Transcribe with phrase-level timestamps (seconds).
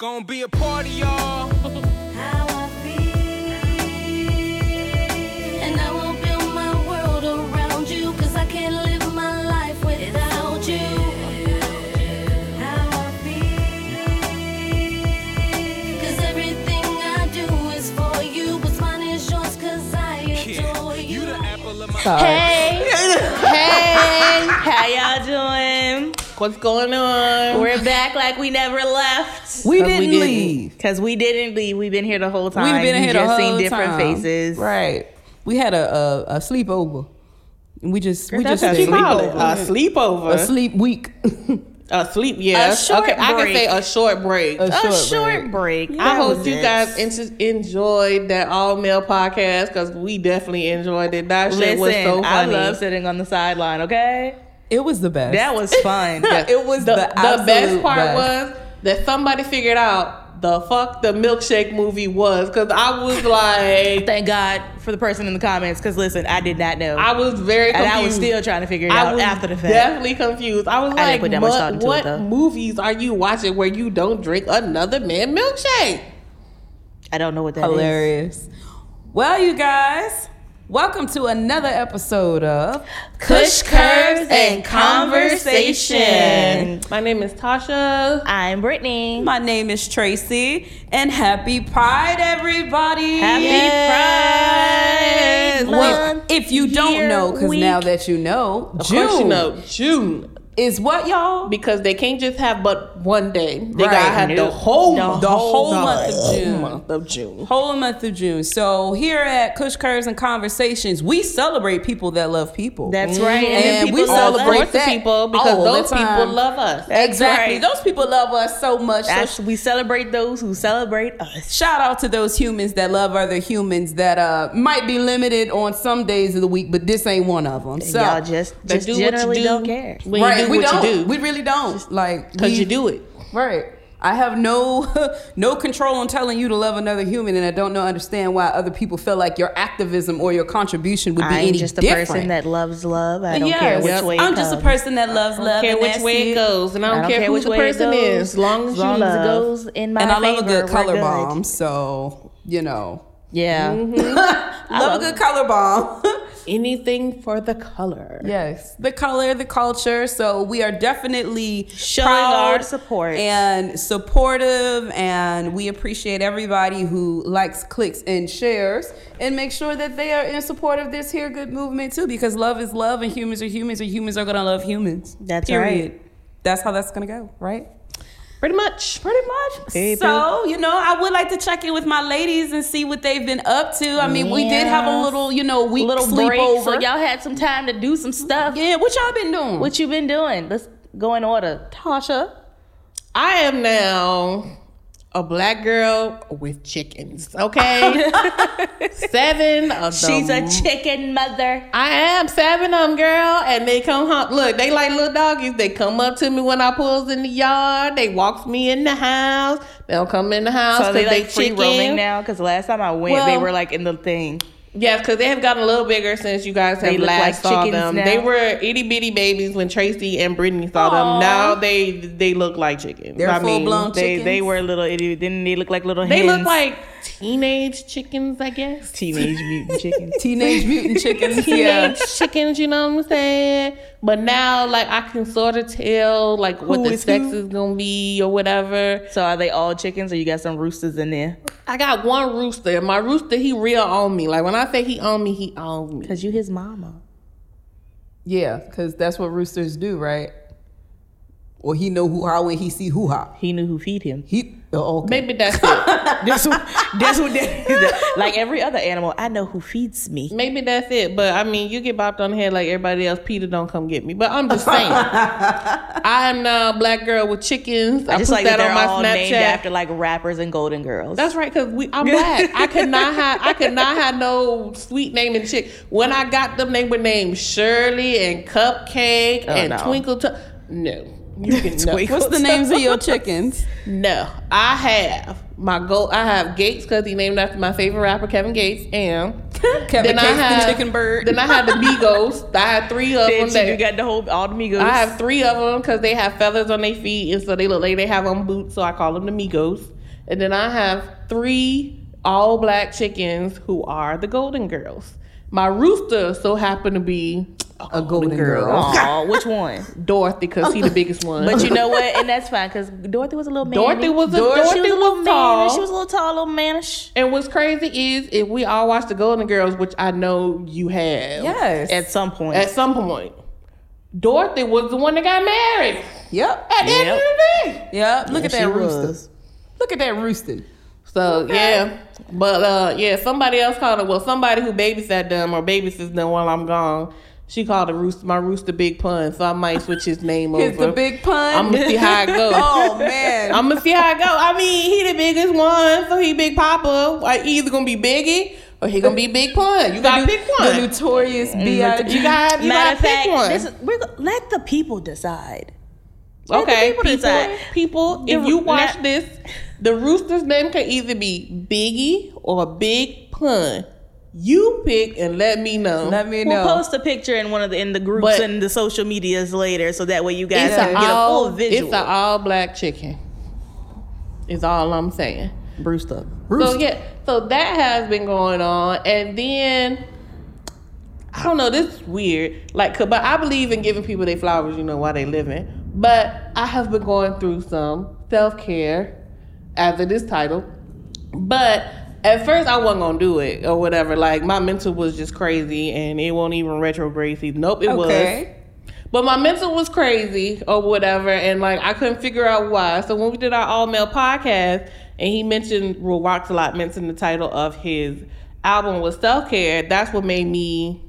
[0.00, 1.50] Gonna be a party, y'all.
[2.14, 3.52] how I feel.
[5.62, 10.66] And I will build my world around you, cause I can't live my life without
[10.66, 10.78] you.
[12.64, 14.00] How I feel.
[16.00, 16.84] Cause everything
[17.20, 17.44] I do
[17.76, 21.26] is for you, what's mine is yours, cause I adore You you.
[21.26, 22.69] the apple of my Hey, Hey,
[26.40, 27.60] what's going on?
[27.60, 29.64] We're back like we never left.
[29.64, 30.20] We didn't didn't.
[30.20, 30.78] leave.
[30.78, 31.76] Cause we didn't leave.
[31.76, 32.72] We've been here the whole time.
[32.72, 33.98] We've been You here the just whole seen different time.
[34.16, 34.56] faces.
[34.58, 35.06] Right.
[35.44, 37.06] We had a a, a sleepover.
[37.82, 39.34] We just we that's just a sleepover.
[39.34, 40.34] A sleepover.
[40.34, 41.12] a sleep week.
[41.92, 42.70] A sleep, yeah.
[42.70, 44.60] A short okay, I can say a short break.
[44.60, 45.90] A A short short, break.
[45.98, 51.12] I hope was you guys en- enjoyed that all male podcast because we definitely enjoyed
[51.14, 51.26] it.
[51.26, 52.26] That shit was so funny.
[52.28, 53.80] I love sitting on the sideline.
[53.80, 54.36] Okay,
[54.70, 55.34] It was the best.
[55.34, 56.24] that was fun.
[56.24, 58.16] it was the, the, the best part best.
[58.54, 64.06] was that somebody figured out the fuck the milkshake movie was because I was like,
[64.06, 65.80] Thank God for the person in the comments.
[65.82, 67.84] Cause listen, I did not know, I was very and.
[67.84, 69.68] I was still trying to figure it I out was after the fact.
[69.68, 70.66] definitely confused.
[70.66, 72.18] I was I didn't like, put that much thought what, into it, what though.
[72.20, 76.04] movies are you watching where you don't drink another man milkshake?
[77.12, 77.70] I don't know what that is.
[77.70, 78.48] hilarious.
[79.12, 80.28] Well, you guys,
[80.70, 82.86] welcome to another episode of
[83.18, 86.80] Kush curves and conversation.
[86.88, 88.22] My name is Tasha.
[88.24, 89.20] I'm Brittany.
[89.20, 93.18] My name is Tracy, and happy Pride, everybody!
[93.18, 95.62] Happy Yes.
[95.64, 99.24] Pride Well, if you don't know, because now that you know, Of June course you
[99.26, 101.48] know June is what, y'all?
[101.48, 103.58] because they can't just have but one day.
[103.60, 103.90] They Right.
[103.92, 104.52] gotta have the Nope.
[104.52, 105.20] whole The month.
[105.22, 106.60] the whole the month of whole June.
[106.60, 107.46] month of June.
[107.46, 108.44] whole month of June.
[108.44, 112.90] So here at Kush Curves and Conversations, we celebrate people that love people.
[112.90, 113.44] That's right.
[113.44, 114.54] And then we celebrate us.
[114.56, 116.84] Sorts of that people because all those people love us.
[116.90, 117.54] exactly.
[117.54, 117.62] right.
[117.62, 119.04] Those people love us so much.
[119.06, 121.50] So That's- we celebrate those who celebrate us.
[121.52, 125.72] shout out to those humans that love other humans that uh might be limited on
[125.74, 127.80] some days of the week, but this ain't one of them.
[127.80, 129.98] So Y'all just, just do what you generally do don't care.
[130.04, 130.84] when right, you do we what don't.
[130.84, 131.04] you do.
[131.04, 131.90] We really don't.
[131.92, 133.02] like Because you do it.
[133.32, 133.66] Right.
[134.02, 134.90] I have no
[135.36, 138.46] no control on telling you to love another human, and I don't know understand why
[138.46, 141.76] other people feel like your activism or your contribution would be I ain't any just
[141.76, 142.08] a different.
[142.08, 143.24] person that loves love.
[143.24, 143.60] I don't Yes.
[143.60, 145.62] care which way it I'm just a person that loves I love.
[145.62, 147.32] don't care and which way it goes, and I don't, I don't care, care who
[147.34, 148.02] which the person goes.
[148.02, 150.38] is, as long as, As long you as it goes in my And I love
[150.38, 151.00] a good color good.
[151.02, 153.72] bomb, so you know, Yeah.
[153.74, 154.72] Mm-hmm.
[154.74, 156.02] love a good color bomb.
[156.48, 158.20] Anything for the color.
[158.24, 160.06] yes, the color, the culture.
[160.06, 163.14] So we are definitely Showing proud our support.
[163.16, 169.96] and supportive, and we appreciate everybody who likes, clicks, and shares, and make sure that
[169.96, 172.06] they are in support of this here good movement too.
[172.08, 175.16] Because love is love, and humans are humans, and humans are gonna love humans.
[175.20, 175.92] That's Period.
[175.92, 176.02] right.
[176.42, 177.68] That's how that's gonna go, right?
[178.40, 179.02] Pretty much.
[179.02, 179.72] Pretty much.
[179.74, 180.00] Baby.
[180.00, 183.02] So, you know, I would like to check in with my ladies and see what
[183.02, 184.02] they've been up to.
[184.02, 187.22] I mean, we did have a little, you know, week little break, so y'all had
[187.22, 188.56] some time to do some stuff.
[188.56, 189.60] yeah, what y'all been doing?
[189.60, 190.48] What you been doing?
[190.48, 191.68] Let's go in order.
[191.70, 192.34] Tasha.
[193.14, 194.58] I am now
[195.12, 197.34] a black girl with chickens.
[197.34, 197.92] Okay,
[198.92, 200.10] seven of them.
[200.10, 201.64] She's a chicken mother.
[201.72, 204.32] I am seven of them, girl, and they come home.
[204.32, 205.54] Look, they like little doggies.
[205.54, 207.96] They come up to me when I pulls in the yard.
[207.96, 209.58] They walks me in the house.
[209.86, 211.60] They don't come in the house So they they, like free chicken.
[211.60, 212.20] roaming now?
[212.20, 214.40] Because last time I went, they were like in the thing.
[214.72, 217.52] Yes, because they have gotten a little bigger since you guys have They last like
[217.52, 217.96] saw them.
[217.96, 218.04] now?
[218.04, 220.90] They were itty bitty babies when Tracy and Brittany saw Aw.
[220.90, 221.20] them.
[221.20, 223.18] Now they they look like chickens.
[223.18, 224.24] They're I mean, full-blown They chickens?
[224.24, 224.84] they were little.
[224.84, 226.06] It, didn't they look like little?
[226.06, 226.38] They hens?
[226.38, 228.92] look like teenage chickens, I guess.
[228.92, 230.14] teenage mutant chickens.
[230.20, 231.44] Teenage Mutant Chickens.
[231.44, 232.06] Teenage yeah.
[232.06, 233.78] chickens, you know what I'm saying?
[234.02, 237.34] But now, like, I can sort of tell, like, what the is sex who?
[237.34, 239.06] is gonna be or whatever.
[239.10, 241.36] So are they all chickens, or you got some roosters in there?
[241.66, 242.80] I got one rooster.
[242.80, 244.28] My rooster, he real on me.
[244.28, 246.06] Like when I say he on me, he on me.
[246.06, 247.00] Cause you his mama.
[248.24, 250.30] Yeah, because that's what roosters do, right?
[251.60, 253.34] Or he know who how when he see who ha.
[253.38, 254.24] He knew who feed him.
[254.26, 255.20] He oh, okay.
[255.20, 255.60] Maybe that's it.
[256.26, 256.60] That's what.
[256.98, 257.32] That's what.
[257.32, 260.28] That, like every other animal, I know who feeds me.
[260.32, 261.16] Maybe that's it.
[261.16, 263.20] But I mean, you get bopped on the head like everybody else.
[263.24, 264.12] Peter don't come get me.
[264.12, 264.92] But I'm just saying.
[264.92, 268.06] I am now a black girl with chickens.
[268.08, 270.52] I, I just put like that, that, on my all named after like rappers and
[270.52, 271.16] golden girls.
[271.16, 272.50] That's right, cause we I'm black.
[272.54, 275.70] I could not have I could not have no sweet naming chick.
[275.88, 279.78] When I got them, they were named Shirley and Cupcake Oh, and no.
[279.78, 280.18] Twinkle.
[280.18, 280.36] Tu-
[280.68, 281.04] no,
[281.42, 281.94] you can no.
[281.94, 283.64] What's the names of your chickens?
[283.86, 286.10] No, I have my goal.
[286.10, 289.34] I have Gates because he named after my favorite rapper Kevin Gates, and
[289.88, 291.26] Kevin Then I Case the chicken bird.
[291.26, 292.54] Then I have the Migos.
[292.54, 293.50] I had three of them.
[293.50, 294.80] That, you got the whole all the Migos.
[294.80, 297.68] I have three of them because they have feathers on their feet, and so they
[297.68, 298.74] look like they have on boots.
[298.74, 299.86] So I call them the Migos.
[300.28, 305.14] And then I have three all black chickens who are the Golden Girls.
[305.50, 307.46] My rooster so happened to be
[307.92, 308.70] a golden, girl.
[308.70, 309.84] Aw, which one?
[310.04, 311.44] Dorothy, because he the biggest one.
[311.44, 312.02] But you know what?
[312.16, 313.74] And that's fine because Dorothy was a little man.
[313.74, 315.34] Dorothy was a Dorothy, Dorothy was a little was man.
[315.34, 315.74] tall.
[315.74, 317.10] She was a little tall, little manish.
[317.16, 320.88] And what's crazy is if we all watch the Golden Girls, which I know you
[320.88, 321.44] have.
[321.44, 321.90] yes.
[321.90, 322.56] At some point.
[322.56, 323.32] At some point.
[324.18, 326.02] Dorothy was the one that got married.
[326.30, 326.68] yep.
[326.70, 327.88] At the end of the day.
[327.92, 328.28] Yep.
[328.30, 329.06] Look at that rooster.
[329.08, 329.28] was.
[329.78, 330.64] Look at that rooster.
[331.04, 331.98] So yeah.
[332.32, 336.30] But uh yeah, somebody else called it well, somebody who babysat them or babysits them
[336.30, 337.14] while I'm gone.
[337.50, 340.76] She called it rooster my rooster big pun, so I might switch his name Here's
[340.76, 340.86] over.
[340.86, 341.56] the big pun.
[341.56, 342.52] I'm gonna see how it goes.
[342.56, 343.52] oh man.
[343.52, 344.24] I'm gonna see how it go.
[344.24, 347.18] I mean, he the biggest one, so he Big Papa.
[347.20, 349.96] Like he either gonna be Biggie or he gonna be Big Pun.
[349.96, 350.76] You gotta pick one.
[350.76, 351.64] the notorious mm-hmm.
[351.64, 352.12] B.I.G.
[352.16, 353.48] You gotta, you Matter gotta fact, pick one.
[353.50, 355.72] this is, we're, let the people decide.
[356.46, 357.58] let the okay, people people, decide.
[357.72, 359.38] people, if The- you watch now- this,
[359.80, 363.84] the rooster's name can either be Biggie or Big Pun.
[364.32, 366.08] You pick and let me know.
[366.08, 366.76] Let me We'll know.
[366.76, 369.52] post a picture in one of the in the groups But- and the social medias
[369.52, 371.84] later, so that way you guys can a get a full visual.
[371.88, 373.18] It's an all black chicken.
[374.46, 375.50] Is all I'm saying.
[375.80, 376.26] Brewster.
[376.48, 380.04] So yeah, so that has been going on, and then
[381.32, 381.70] I don't know.
[381.70, 382.72] This is weird.
[382.74, 384.76] Like, but I believe in giving people their flowers.
[384.76, 385.66] You know why they living.
[385.94, 389.16] But I have been going through some self care
[389.76, 390.64] after this title.
[391.32, 391.84] But
[392.24, 394.16] at first, I wasn't gonna do it or whatever.
[394.16, 397.38] Like my mental was just crazy, and it won't even retrograde.
[397.38, 397.60] season.
[397.60, 398.46] Nope, it was.
[399.12, 403.00] But my mental was crazy or whatever, and like I couldn't figure out why.
[403.00, 406.76] So when we did our all male podcast, and he mentioned Will Rocks a lot,
[406.76, 408.22] mentioned the title of his
[408.62, 409.82] album was self care.
[409.82, 411.04] That's what made me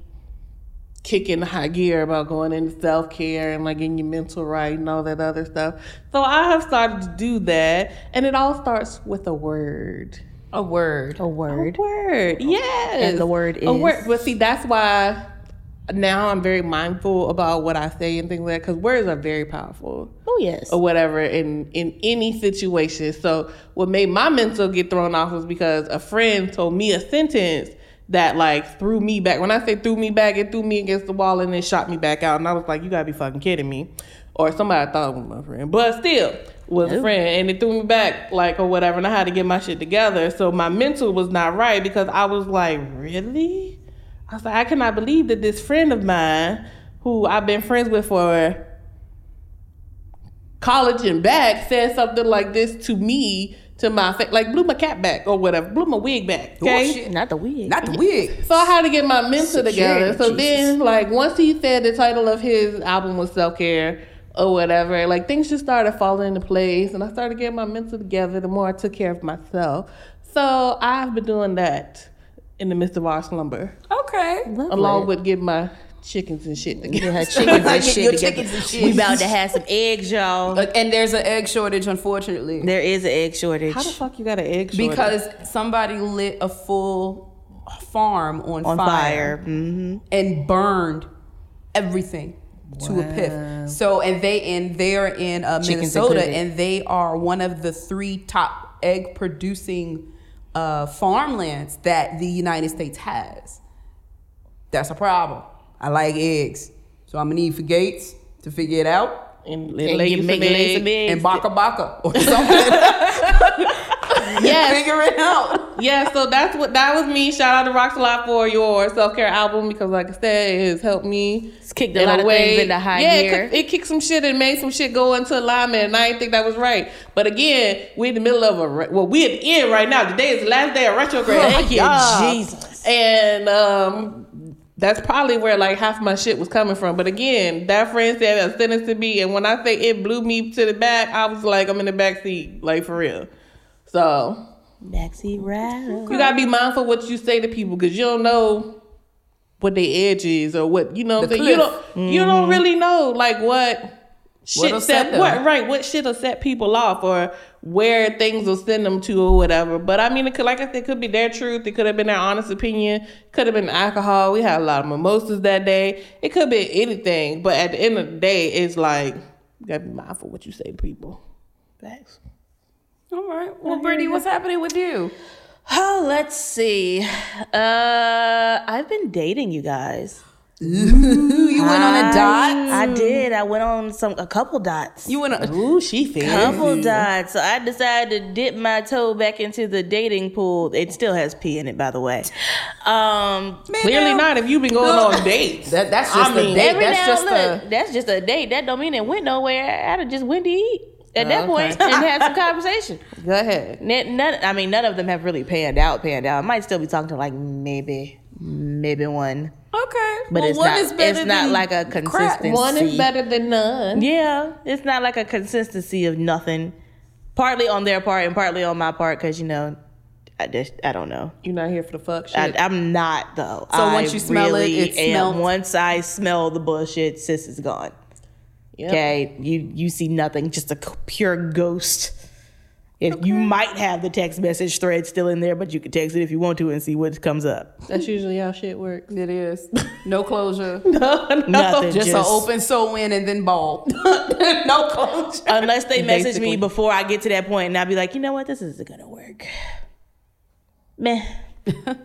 [1.03, 4.45] kick in the high gear about going into self care and like getting your mental
[4.45, 5.75] right and all that other stuff.
[6.11, 10.19] So I have started to do that, and it all starts with a word.
[10.53, 11.19] A word.
[11.19, 11.75] A word.
[11.77, 12.95] A word, yes.
[13.11, 13.67] And the word is.
[13.67, 13.99] a word.
[13.99, 14.07] is?
[14.07, 15.25] But see, that's why
[15.93, 19.15] now I'm very mindful about what I say and things like that because words are
[19.15, 20.71] very powerful Oh yes.
[20.71, 23.11] or whatever in in any situation.
[23.13, 26.99] So what made my mental get thrown off was because a friend told me a
[26.99, 27.69] sentence
[28.09, 29.39] that like threw me back.
[29.39, 31.89] When I say threw me back, it threw me against the wall and then shot
[31.89, 32.39] me back out.
[32.39, 33.89] And I was like, you gotta be fucking kidding me.
[34.35, 36.33] Or somebody I thought was my friend, but still
[36.71, 38.97] was a friend, and it threw me back like or whatever.
[38.97, 40.31] And I had to get my shit together.
[40.31, 43.79] So my mental was not right because I was like, really?
[44.29, 46.65] I was like, I cannot believe that this friend of mine,
[47.01, 48.67] who I've been friends with for
[50.61, 54.75] college and back said something like this to me to my face, like blew my
[54.75, 56.57] cap back or whatever, blew my wig back.
[56.61, 56.89] Oh, okay.
[56.89, 57.11] Oh, shit.
[57.11, 57.69] Not the wig.
[57.69, 58.45] Not the wig.
[58.45, 60.13] So I had to get my mental together.
[60.13, 60.37] So Jesus.
[60.37, 65.05] then, like, once he said the title of his album was self care or whatever,
[65.07, 68.39] like things just started falling into place, and I started getting my mental together.
[68.39, 69.91] The more I took care of myself,
[70.33, 72.07] so I've been doing that
[72.59, 74.43] in the midst of our slumber, Okay.
[74.47, 75.69] along with getting my
[76.03, 76.99] chickens and shit together.
[76.99, 78.35] Get her chickens and shit Your together.
[78.35, 78.83] chickens and shit.
[78.83, 80.57] We about to have some eggs, y'all.
[80.57, 82.61] Uh, And there's an egg shortage, unfortunately.
[82.63, 84.71] There is an egg shortage How the fuck you got an egg?
[84.73, 84.89] shortage?
[84.89, 87.35] because somebody lit a full
[87.91, 89.43] farm on, on fire, fire.
[89.43, 91.05] hmm and burned
[91.75, 92.35] everything
[92.79, 93.69] to a pith.
[93.69, 96.33] So and they and they're in uh, Minnesota included.
[96.35, 100.11] and they are one of the three top egg producing
[100.55, 103.59] uh, farmlands that the United States has.
[104.71, 105.43] That's a problem.
[105.79, 106.71] I like eggs,
[107.05, 109.39] so I'm gonna need for Gates to figure it out.
[109.45, 110.79] and, And lay you you make some lay eggs.
[110.79, 111.11] some eggs.
[111.13, 113.67] And baka baka or something.
[114.41, 114.73] Yes.
[114.75, 115.81] Figure it out.
[115.81, 117.31] Yeah, so that's what that was me.
[117.31, 120.55] Shout out to Rocks a lot for your self care album because, like I said,
[120.55, 121.53] it has helped me.
[121.57, 122.57] It's kicked a lot of way.
[122.57, 123.43] things into high yeah, gear.
[123.43, 126.07] It, kicked- it kicked some shit and made some shit go into alignment, and I
[126.07, 126.91] didn't think that was right.
[127.15, 129.89] But again, we're in the middle of a re- well, we're at the end right
[129.89, 130.09] now.
[130.09, 131.41] Today is the last day of retrograde.
[131.41, 132.85] Thank you, Jesus.
[132.85, 136.97] And um, that's probably where like half my shit was coming from.
[136.97, 140.21] But again, that friend said a sentence to me, and when I say it blew
[140.21, 143.27] me to the back, I was like, I'm in the back seat, like for real.
[143.91, 144.47] So
[144.83, 146.11] Backseat rider.
[146.11, 148.81] you gotta be mindful what you say to people because you don't know
[149.59, 151.25] what their edge is or what you know.
[151.25, 151.43] The I'm saying?
[151.43, 153.97] You don't you don't really know like what
[154.45, 158.55] shit set set what right what shit will set people off or where things will
[158.55, 159.77] send them to or whatever.
[159.77, 161.67] But I mean, it could, like I said, it could be their truth.
[161.67, 163.05] It could have been their honest opinion.
[163.33, 164.31] Could have been alcohol.
[164.31, 166.03] We had a lot of mimosas that day.
[166.21, 167.43] It could be anything.
[167.43, 170.53] But at the end of the day, it's like you gotta be mindful what you
[170.53, 171.21] say to people.
[171.79, 172.19] Thanks.
[173.11, 173.51] All right.
[173.63, 175.11] Well, Brittany, what's happening with you?
[175.71, 177.01] Oh, let's see.
[177.53, 180.23] Uh, I've been dating you guys.
[180.63, 180.65] Ooh,
[181.49, 182.51] you went on a dot.
[182.69, 183.33] I did.
[183.33, 185.09] I went on some a couple dots.
[185.09, 185.51] You went on.
[185.55, 186.27] Ooh, she fancy.
[186.29, 187.33] couple dots.
[187.33, 190.71] So I decided to dip my toe back into the dating pool.
[190.75, 192.23] It still has pee in it, by the way.
[192.85, 194.37] Um, Clearly not.
[194.37, 195.07] If you've been going No.
[195.07, 196.69] on dates, That- that's just a mean, date.
[196.69, 198.51] every that's now just look, a- that's just a date.
[198.51, 199.63] That don't mean it went nowhere.
[199.89, 200.81] I'd have just went to eat
[201.15, 201.75] at that oh, Okay.
[201.75, 202.99] point and had some conversation.
[203.25, 203.81] Go ahead.
[203.81, 206.01] None, I mean, none of them have really panned out.
[206.01, 206.39] Panned out.
[206.43, 209.51] I might still be talking to like maybe, maybe one.
[209.73, 211.91] Okay, But well, it's one not- is better it's not than like a crap.
[212.03, 214.01] consistent- One is better than none.
[214.01, 216.73] Yeah, it's not like a consistency of nothing.
[217.35, 219.77] Partly on their part and partly on my part because you know,
[220.37, 221.31] I just I don't know.
[221.43, 222.37] You're not here for the fuck shit.
[222.37, 223.67] I, I'm not though.
[223.73, 225.09] So I once you smell it, really it's am.
[225.11, 225.35] smelled?
[225.37, 227.91] Once I smell the bullshit, sis is gone.
[228.81, 228.89] Yep.
[228.89, 232.13] Okay, you you see nothing, just a pure ghost.
[232.99, 236.15] If you might have the text message thread still in there, but you can text
[236.15, 237.79] it if you want to and see what comes up.
[237.87, 239.13] That's usually how shit works.
[239.13, 239.67] It is
[240.05, 241.91] no closure, no Nothing.
[241.93, 243.87] just, an open so in and then ball.
[244.65, 245.43] no closure.
[245.47, 246.49] Unless they message Basically.
[246.51, 248.63] me before I get to that point, and I'll be like, you know what, this
[248.63, 249.45] isn't gonna work.
[250.97, 251.23] Meh.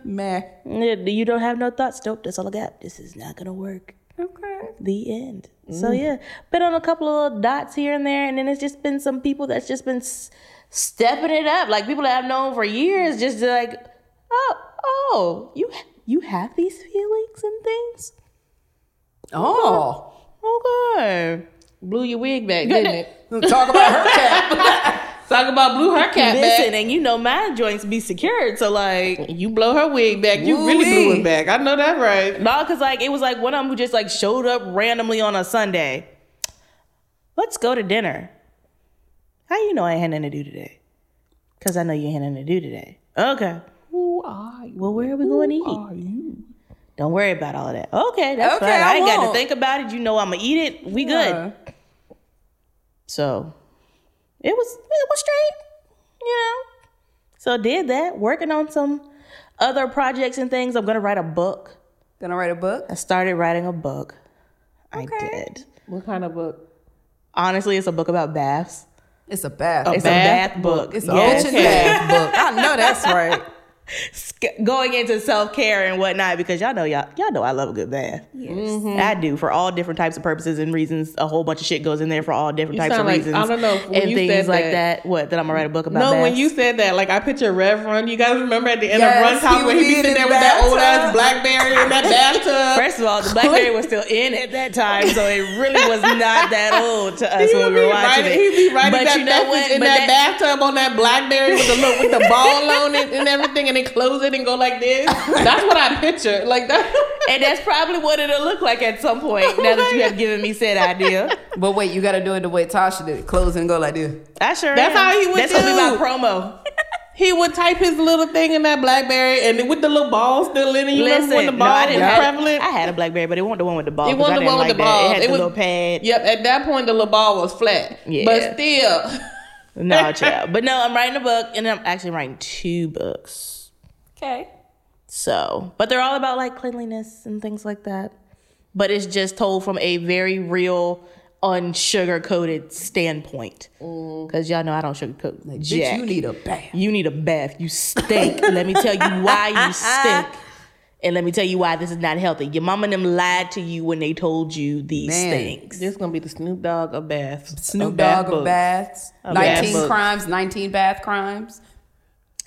[0.03, 0.41] Meh.
[0.65, 2.01] You don't have no thoughts.
[2.05, 2.81] Nope, that's all I got.
[2.81, 3.95] This is not gonna work.
[4.19, 4.69] Okay.
[4.79, 5.49] The end.
[5.71, 5.99] So mm.
[6.01, 6.17] yeah,
[6.51, 8.99] been on a couple of little dots here and there, and then it's just been
[8.99, 10.31] some people that's just been s-
[10.69, 11.67] stepping it up.
[11.69, 13.75] Like people that I've known for years, just like,
[14.31, 15.69] oh, oh, you
[16.05, 18.13] you have these feelings and things.
[19.33, 21.43] Oh, Okay.
[21.81, 23.49] Blew your wig back, didn't it?
[23.49, 25.13] talk about her cap.
[25.29, 26.81] Talk about blew her cat Listen, back.
[26.81, 29.25] and you know my joints be secured, so like.
[29.29, 30.39] You blow her wig back.
[30.39, 31.47] You really blew it back.
[31.49, 32.41] I know that right.
[32.41, 35.19] No, cause like it was like one of them who just like showed up randomly
[35.19, 36.07] on a Sunday.
[37.35, 38.31] Let's go to dinner.
[39.49, 40.79] How you know I ain't had nothing to do today?
[41.59, 42.97] Cause I know you ain't had nothing to do today.
[43.17, 43.59] Okay.
[43.91, 44.73] Who are you?
[44.77, 45.63] Well, where are we going to eat?
[45.65, 46.43] Are you?
[46.97, 47.93] Don't worry about all of that.
[47.93, 48.81] Okay, that's Okay, fine.
[48.81, 49.91] I, I ain't got to think about it.
[49.91, 50.85] You know I'm gonna eat it.
[50.85, 51.53] We good.
[53.07, 53.53] So
[54.41, 55.65] it was it was straight.
[56.21, 56.63] You know.
[57.37, 58.17] So did that.
[58.17, 59.01] Working on some
[59.59, 60.75] other projects and things.
[60.75, 61.77] I'm gonna write a book.
[62.19, 62.85] Gonna write a book.
[62.89, 64.15] I started writing a book.
[64.91, 65.65] I did.
[65.87, 66.67] What kind of book?
[67.33, 68.85] Honestly, it's a book about baths.
[69.27, 69.87] It's a bath.
[69.93, 70.95] It's bath a bath book.
[70.95, 71.43] It's Yes.
[71.43, 72.31] an ocean bath book.
[72.35, 73.41] I know that's right.
[74.63, 77.73] Going into self care and whatnot because y'all know y'all y'all know I love a
[77.73, 78.21] good bath.
[78.33, 78.99] Yes, mm-hmm.
[78.99, 81.15] I do for all different types of purposes and reasons.
[81.17, 83.17] A whole bunch of shit goes in there for all different You types of like-
[83.17, 83.35] reasons.
[83.35, 84.71] I don't know, when and you things like that-
[85.03, 85.05] that.
[85.05, 85.99] What that I'm gonna write a book about?
[85.99, 88.07] No, when you said that, like I picture Rev Run.
[88.07, 90.01] You guys remember at the end Yes, of Run he when he be be in
[90.03, 91.13] sitting there the with that old ass.
[91.13, 92.77] Blackberry in that bathtub.
[92.83, 96.01] First of all, the BlackBerry was still in at that time, so it really was
[96.01, 98.51] not that old to us He when we were watching writing, it.
[98.51, 99.71] he'd be writing but that you know what?
[99.71, 102.93] in But that, that- bathtub on that Blackberry with the look with the ball on
[102.95, 105.05] it and everything, and then close it and go like this.
[105.05, 106.43] That's what I picture.
[106.45, 106.85] Like that.
[107.29, 109.45] and that's probably what it'll look like at some point.
[109.57, 112.49] Now that you have given me said idea, But wait, you gotta do it the
[112.49, 113.27] way Tasha did it.
[113.27, 114.27] Close and go like this.
[114.41, 114.75] I sure.
[114.75, 115.13] That's am.
[115.13, 115.49] how he would do it.
[115.49, 116.59] That's gonna be my promo.
[117.15, 120.45] He would type his little thing in that Blackberry, and then with the little ball
[120.51, 120.93] still in it.
[120.93, 122.61] You Listen, remember when the no, ball I was didn't have, prevalent?
[122.63, 124.07] I had a BlackBerry, but it wasn't the one with the ball.
[124.07, 125.01] It wasn't the didn't one with like the that.
[125.01, 125.05] ball.
[125.09, 126.03] It had It the was- little pad.
[126.05, 127.99] Yep, at that point the little ball was flat.
[128.05, 128.23] Yeah.
[128.25, 129.19] But still,
[129.83, 130.53] No, child.
[130.53, 133.56] But no, I'm writing a book, and I'm actually writing two books.
[134.17, 134.49] Okay.
[135.07, 138.11] So, but they're all about like cleanliness and things like that.
[138.75, 141.03] But it's just told from a very real,
[141.41, 143.69] unsugar coated standpoint.
[143.81, 144.27] Mm.
[144.27, 145.45] Because y'all know I don't sugarcoat.
[145.45, 145.93] Like, jack.
[145.93, 146.69] bitch, you need a bath.
[146.73, 147.55] You need a bath.
[147.59, 148.41] You stink.
[148.41, 150.27] Let me tell you why you stink.
[151.03, 152.47] And let me tell you why this is not healthy.
[152.47, 155.31] Your mama and them lied to you when they told you these Man.
[155.31, 155.79] things.
[155.79, 157.67] this gonna be the Snoop Dogg of baths.
[157.67, 159.11] Snoop of bath Dogg of baths.
[159.23, 159.87] bath 19 books.
[159.87, 161.61] crimes, 19 bath crimes.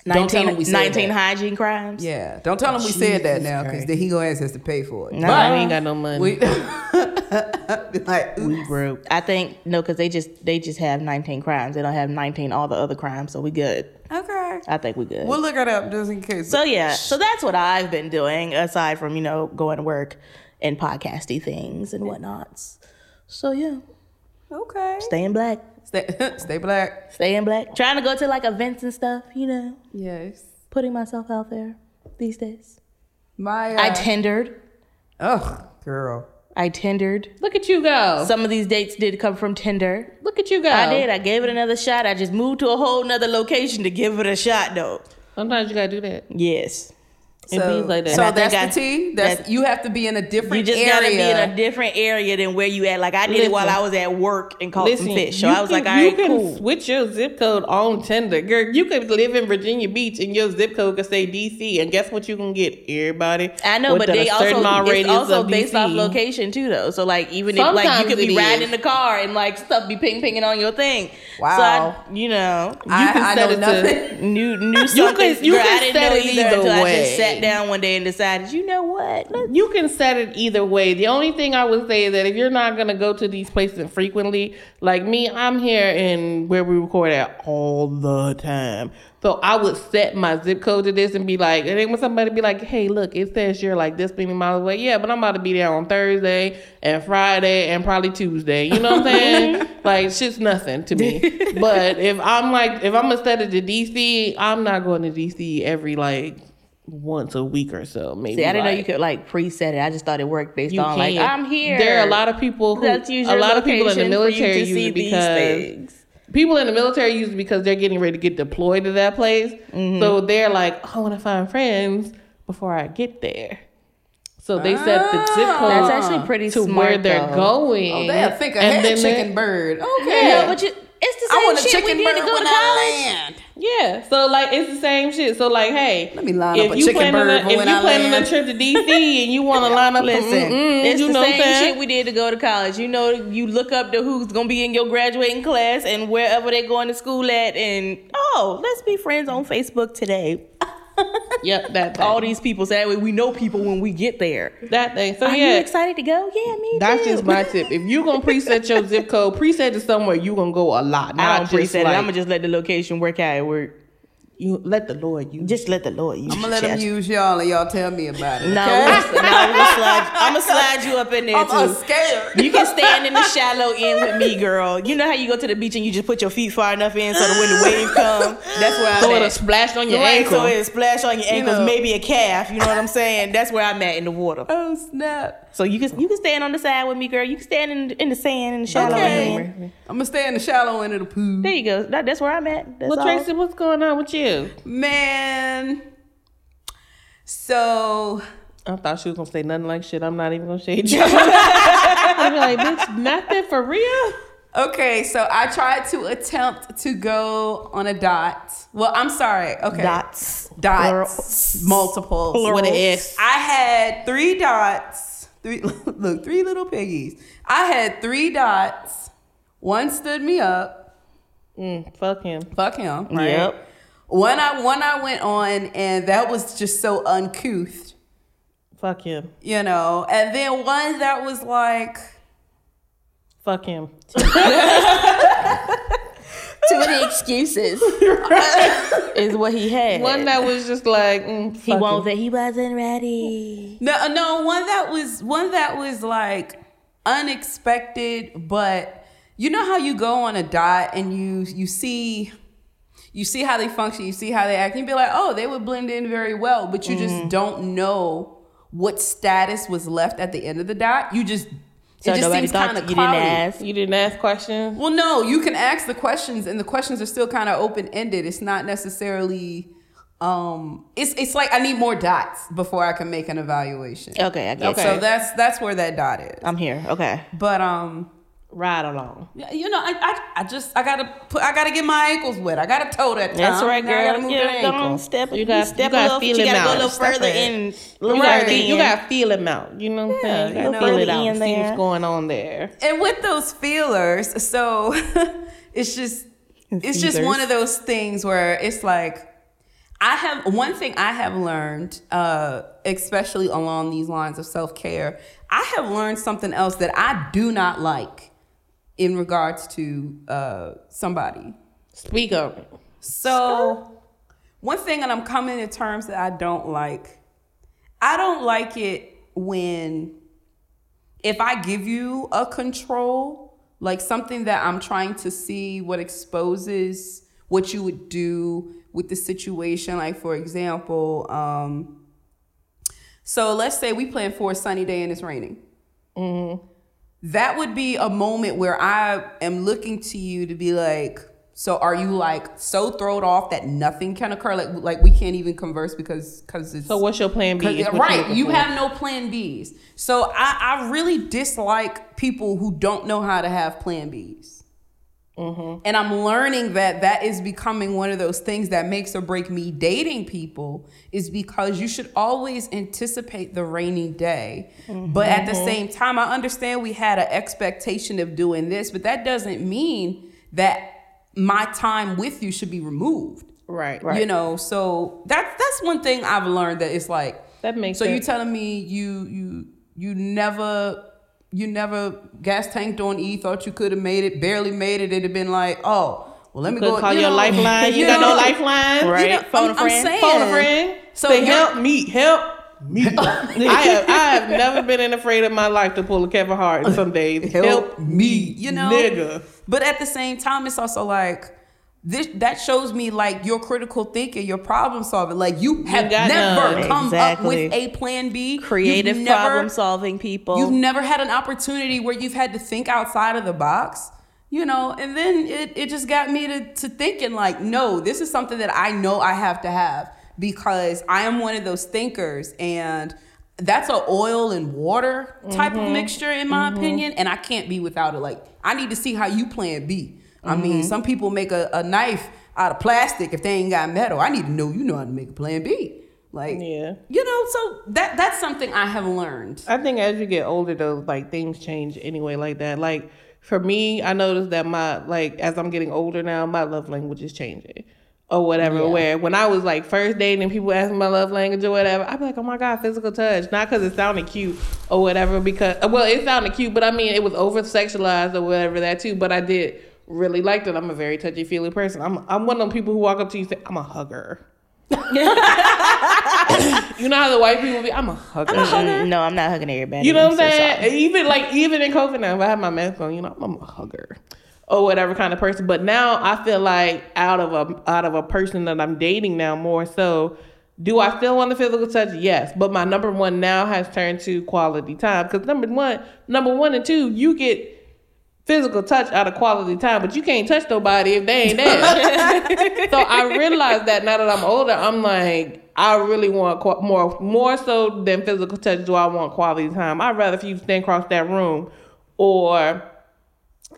[0.05, 1.13] Don't tell 19, we said 19 that.
[1.13, 2.03] hygiene crimes.
[2.03, 2.39] Yeah.
[2.43, 3.87] Don't tell him we said that now because Christ.
[3.87, 5.15] then he gonna ask us to pay for it.
[5.15, 5.27] No.
[5.27, 6.19] I ain't got no money.
[6.19, 6.37] We,
[8.05, 8.67] like, oops.
[8.67, 9.05] broke.
[9.11, 11.75] I think no, because they just they just have 19 crimes.
[11.75, 13.89] They don't have 19 all the other crimes, so we good.
[14.11, 14.59] Okay.
[14.67, 15.27] I think we good.
[15.27, 16.49] We'll look it up just in case.
[16.49, 20.17] so yeah, so that's what I've been doing aside from you know going to work
[20.61, 22.79] and podcasty things and whatnots.
[23.27, 23.77] So yeah,
[24.51, 24.97] okay.
[24.99, 26.05] staying black, Stay,
[26.37, 27.11] stay black.
[27.11, 29.23] staying black, trying to go to like events and stuff.
[29.35, 30.43] You know, Yes.
[30.69, 31.75] putting myself out there
[32.17, 32.79] these days.
[33.37, 33.75] My.
[33.75, 34.61] Uh, I tendered.
[35.19, 36.27] Ugh, girl.
[36.57, 37.29] I tendered.
[37.39, 38.25] Look at you go.
[38.27, 40.13] Some of these dates did come from Tinder.
[40.21, 40.69] Look at you go.
[40.69, 41.09] I did.
[41.09, 42.05] I gave it another shot.
[42.05, 45.01] I just moved to a whole nother location to give it a shot though.
[45.35, 46.25] Sometimes you gotta do that.
[46.29, 46.91] Yes.
[47.51, 48.15] It So, like that.
[48.15, 49.13] so And I think that's the I- T.
[49.15, 50.93] That's that- you have to be in a different You just area.
[50.93, 52.99] gotta be in a different area than where you at.
[53.01, 55.41] Like I did it while I was at work and caught Listen, some fish.
[55.41, 56.57] So I was can, like, all you can cool.
[56.57, 58.73] switch your zip code on Tinder, girl.
[58.73, 62.09] You could live in Virginia Beach and your zip code could say DC, and guess
[62.11, 62.29] what?
[62.29, 63.51] You can get everybody.
[63.65, 65.79] I know, but they also it's also of based DC.
[65.85, 66.89] off location too, though.
[66.91, 68.65] So like even if like you could be riding is.
[68.65, 71.09] in the car and like stuff be ping pinging on your thing.
[71.39, 71.57] Wow.
[71.57, 74.17] So I, you know, You I- can I set know it nothing.
[74.19, 74.25] to.
[74.25, 75.43] new knew something.
[75.43, 77.15] you Girl, can I didn't set it either either until I way.
[77.41, 79.31] Sat down one day and decided, you know what?
[79.31, 80.93] Let's You can set it either way.
[80.93, 83.49] The only thing I would say is that if you're not gonna go to these
[83.49, 88.91] places frequently, like me, I'm here in where we record at all the time.
[89.21, 91.99] So I would set my zip code to this and be like, and then when
[91.99, 95.11] somebody be like, "Hey, look, it says you're like this many miles away." Yeah, but
[95.11, 98.65] I'm about to be there on Thursday and Friday and probably Tuesday.
[98.65, 99.67] You know what I'm saying?
[99.83, 101.19] like shit's nothing to me.
[101.59, 105.11] but if I'm like, if I'm gonna set it to DC, I'm not going to
[105.11, 106.50] DC every like
[106.85, 108.15] once a week or so.
[108.15, 108.37] Maybe.
[108.37, 109.79] See, I didn't know you could like preset it.
[109.79, 111.17] I just thought it worked based you on like.
[111.17, 111.77] I'm here.
[111.77, 113.97] There are a lot of people who Let's use a your lot of people in
[114.09, 116.05] the location for you military to use see it these because things.
[116.33, 119.15] people in the military use it because they're getting ready to get deployed to that
[119.15, 119.51] place.
[119.71, 119.99] Mm-hmm.
[120.01, 122.13] So they're like, I want to find friends
[122.47, 123.59] before I get there.
[124.39, 127.35] So they set the zip code That's actually pretty to smart, where they're though.
[127.35, 127.93] going.
[127.93, 129.79] Oh, they'll think and then chicken bird.
[129.79, 130.27] Okay.
[130.29, 130.77] Yeah, but you, it's
[131.29, 132.51] the I same want a shit chicken we did bird to go when to I
[132.51, 133.33] college.
[133.35, 133.40] land.
[133.61, 135.37] Yeah, so like it's the same shit.
[135.37, 137.51] So like, hey, Let me line if up a you chicken planning bird a, if
[137.51, 138.25] you planning land.
[138.25, 141.13] a trip to DC and you want to line up, Listen, mm-mm, it's you the
[141.13, 142.79] know same shit we did to go to college.
[142.79, 146.49] You know, you look up to who's gonna be in your graduating class and wherever
[146.49, 150.41] they're going to school at, and oh, let's be friends on Facebook today.
[151.43, 152.05] Yep, that thing.
[152.05, 154.53] All these people, so that way we know people when we get there.
[154.69, 155.15] that thing.
[155.17, 156.29] So Are yeah, you excited to go?
[156.33, 157.09] Yeah, me That's too.
[157.09, 157.71] just my tip.
[157.71, 161.19] If you're gonna preset your zip code, preset it somewhere you're gonna go a lot.
[161.19, 161.97] I don't just preset like, it.
[161.97, 163.80] I'm gonna just let the location work how it work.
[164.41, 165.47] You let the Lord use.
[165.47, 166.25] Just let the Lord use.
[166.27, 166.31] You.
[166.33, 168.49] I'm gonna let them use y'all and y'all tell me about it.
[168.49, 169.11] No, okay?
[169.21, 170.11] no, I'm gonna slide.
[170.15, 171.73] I'm gonna slide you up in there I'm too.
[171.75, 172.41] scared.
[172.41, 174.79] You can stand in the shallow end with me, girl.
[174.79, 176.73] You know how you go to the beach and you just put your feet far
[176.73, 179.31] enough in so that when the wave comes, that's where I'm so it'll at.
[179.31, 180.31] splash on your Right, ankle.
[180.39, 181.65] so it splash on your ankles, know.
[181.65, 182.49] maybe a calf.
[182.51, 183.31] You know what I'm saying?
[183.33, 184.45] That's where I'm at in the water.
[184.49, 185.50] Oh snap!
[185.53, 187.23] So you can you can stand on the side with me, girl.
[187.23, 189.71] You can stand in in the sand in the shallow Okay, end.
[189.89, 191.41] I'm gonna stay in the shallow end of the pool.
[191.41, 191.83] There you go.
[191.83, 192.79] That, that's where I'm at.
[192.79, 193.05] That's well, all.
[193.05, 194.49] Tracy, what's going on with you?
[194.63, 195.81] Man,
[197.25, 198.21] so
[198.65, 200.03] I thought she was gonna say nothing like shit.
[200.03, 201.01] I'm not even gonna shade you.
[201.03, 204.13] I'm like, bitch, nothing for real.
[204.55, 208.53] okay, so I tried to attempt to go on a dot.
[208.73, 209.55] Well, I'm sorry.
[209.57, 210.49] Okay, Dots.
[210.59, 212.55] dots, multiples Plural.
[212.55, 213.15] with an S.
[213.19, 215.09] I had three dots.
[215.43, 217.21] Three look, three little piggies.
[217.45, 219.09] I had three dots.
[219.59, 220.97] One stood me up.
[221.57, 222.41] Mm, fuck him.
[222.41, 223.07] Fuck him.
[223.07, 223.29] Right?
[223.29, 223.67] Yep.
[224.07, 227.93] One I one I went on, and that was just so uncouth,
[228.77, 229.31] Fuck him.
[229.41, 230.05] you know.
[230.09, 231.97] And then one that was like,
[233.43, 233.89] Fuck him.
[236.69, 237.81] Too many excuses
[239.15, 240.01] is what he had.
[240.01, 242.13] One that was just like, mm, he fuck won't him.
[242.13, 243.77] say he wasn't ready.
[243.81, 246.59] no, no, one that was one that was like
[247.05, 249.05] unexpected, but
[249.37, 252.31] you know how you go on a dot and you you see
[253.13, 255.33] you see how they function, you see how they act, and you be like, oh,
[255.33, 257.07] they would blend in very well, but you Mm-hmm.
[257.21, 258.37] just don't know
[258.69, 261.13] what status was left at the end of the dot.
[261.13, 261.47] You just
[262.01, 263.61] So it just nobody seems thought kind of you didn't ask.
[263.61, 264.77] You didn't ask questions.
[264.77, 267.87] Well, no, you can ask the questions, and the questions are still kind of open
[267.89, 268.25] ended.
[268.25, 269.69] It's not necessarily.
[270.19, 274.13] Um, it's it's like I need more dots before I can make an evaluation.
[274.19, 274.77] Okay, I guess.
[274.77, 276.39] So that's that's where that dot is.
[276.43, 276.83] I'm here.
[276.87, 277.23] Okay.
[277.33, 278.09] But um,
[278.53, 279.29] Ride along.
[279.51, 279.93] you know, I,
[280.35, 282.59] I I just I gotta put I gotta get my ankles wet.
[282.59, 283.33] I gotta toe that.
[283.35, 283.69] That's tongue.
[283.69, 284.97] right, I gotta move Yeah, that come on, ankle.
[284.97, 285.31] step.
[285.31, 286.19] You gotta step you gotta a little.
[286.19, 287.35] feel you gotta go a little Step further it.
[287.35, 287.61] in.
[287.65, 287.71] You
[288.21, 289.79] gotta, further feel, you gotta feel him out.
[289.81, 290.49] You know what I'm saying?
[290.51, 291.25] You you gotta know, feel it out.
[291.27, 292.71] in See what's going on there.
[292.81, 294.93] And with those feelers, so
[295.73, 296.25] it's just
[296.71, 299.27] it's just one of those things where it's like
[300.01, 305.19] I have one thing I have learned, uh, especially along these lines of self care.
[305.49, 308.30] I have learned something else that I do not like
[309.01, 311.55] in regards to uh, somebody.
[311.91, 312.71] Speak of it.
[312.99, 313.99] So,
[314.59, 317.17] one thing that I'm coming to terms that I don't like,
[317.99, 320.13] I don't like it when
[321.23, 327.23] if I give you a control, like something that I'm trying to see what exposes
[327.47, 329.97] what you would do with the situation.
[329.97, 332.05] Like, for example, um,
[333.23, 335.57] so let's say we plan for a sunny day and it's raining.
[337.23, 341.19] That would be a moment where I am looking to you to be like,
[341.53, 344.55] So are you like so thrown off that nothing can occur?
[344.55, 347.65] Like like we can't even converse because because it's So what's your plan B?
[347.65, 349.69] 'Cause- is what you're right, looking you have no plan Bs.
[349.95, 354.60] So I, I really dislike people who don't know how to have plan Bs.
[355.41, 355.81] Mm-hmm.
[355.85, 359.49] And I'm learning that that is becoming one of those things that makes or break
[359.49, 364.71] me dating people is because you should always anticipate the rainy day.
[364.87, 369.03] But at the same time, I understand we had an expectation of doing this, but
[369.03, 370.91] that doesn't mean that
[371.35, 373.45] my time with you should be removed.
[373.67, 374.03] right.
[374.19, 378.05] You know, so that's that's one thing I've learned that it's like That makes So
[378.05, 378.25] you sense.
[378.25, 381.05] telling me you you you never
[381.51, 385.11] you never gas tanked on E, thought you could have made it, barely made it,
[385.11, 387.93] it'd have been like, oh, well let me go call you your know, lifeline.
[387.93, 389.07] You, got know, no lifeline.
[389.07, 389.29] Right.
[389.31, 390.07] You know, Phone a I'm, I'm friend.
[390.07, 390.99] saying, Phone a friend.
[391.13, 392.41] So Say help me, help
[392.89, 393.05] me.
[393.17, 396.57] I have I have never been in afraid of my life to pull a Kevin
[396.57, 397.51] Hart some days.
[397.53, 398.89] Help Help, me, me, you know?
[398.89, 399.43] nigga.
[399.67, 401.55] But at the same time, it's also like
[402.03, 405.37] this that shows me like your critical thinking, your problem solving.
[405.37, 406.87] Like you have got never none.
[406.87, 407.65] come Exactly.
[407.67, 408.57] up with a plan B.
[408.57, 410.57] Creative never- problem solving people.
[410.57, 414.09] You've never had an opportunity where you've had to think outside of the box,
[414.49, 418.19] you know, and then it, it just got me to, to thinking like, no, this
[418.19, 421.85] is something that I know I have to have because I am one of those
[421.85, 423.15] thinkers and
[423.57, 425.93] that's a oil and water type of mm-hmm.
[425.93, 426.77] mixture in my mm-hmm.
[426.77, 428.19] opinion and I can't be without it.
[428.19, 430.17] Like I need to see how you plan B.
[430.43, 430.87] I mean, mm-hmm.
[430.87, 434.19] some people make a, a knife out of plastic if they ain't got metal.
[434.19, 436.01] I need to know you know how to make a plan B.
[436.33, 436.93] Like, Yeah.
[437.09, 439.63] you know, so that that's something I have learned.
[439.67, 442.79] I think as you get older though, like things change anyway like that.
[442.79, 446.89] Like for me, I noticed that my like as I'm getting older now, my love
[446.89, 447.83] language is changing.
[448.29, 448.77] Or whatever.
[448.77, 448.85] Yeah.
[448.85, 452.05] Where when I was like first dating and people ask my love language or whatever,
[452.05, 453.51] I'd be like, Oh my god, physical touch.
[453.51, 454.57] Not because it sounded cute
[454.89, 458.33] or whatever, because uh, well, it sounded cute, but I mean it was over sexualized
[458.33, 459.15] or whatever that too.
[459.15, 460.75] But I did really liked it.
[460.75, 462.01] I'm a very touchy feely person.
[462.01, 463.83] I'm I'm one of them people who walk up to you and say, I'm a
[463.83, 464.45] hugger.
[464.91, 464.97] you
[467.07, 468.53] know how the white people be, I'm a hugger.
[468.53, 470.05] Mm, no, I'm not hugging everybody.
[470.05, 470.83] You know what I'm so saying?
[470.83, 470.97] sorry.
[470.99, 473.55] even like even in COVID now, if I have my mask on, you know, I'm
[473.55, 474.17] a hugger
[474.67, 475.65] or whatever kind of person.
[475.67, 479.37] But now I feel like out of a out of a person that I'm dating
[479.37, 480.37] now more so.
[480.81, 482.15] Do I still want the physical touch?
[482.15, 486.55] Yes, but my number one now has turned to quality time because number one, number
[486.55, 487.80] one and two, you get
[488.45, 492.89] physical touch out of quality time, but you can't touch nobody if they ain't there.
[492.89, 497.57] so I realized that now that I'm older, I'm like, I really want more, more
[497.57, 498.85] so than physical touch.
[498.85, 500.01] Do I want quality time?
[500.01, 501.71] I'd rather if you stand across that room,
[502.17, 502.83] or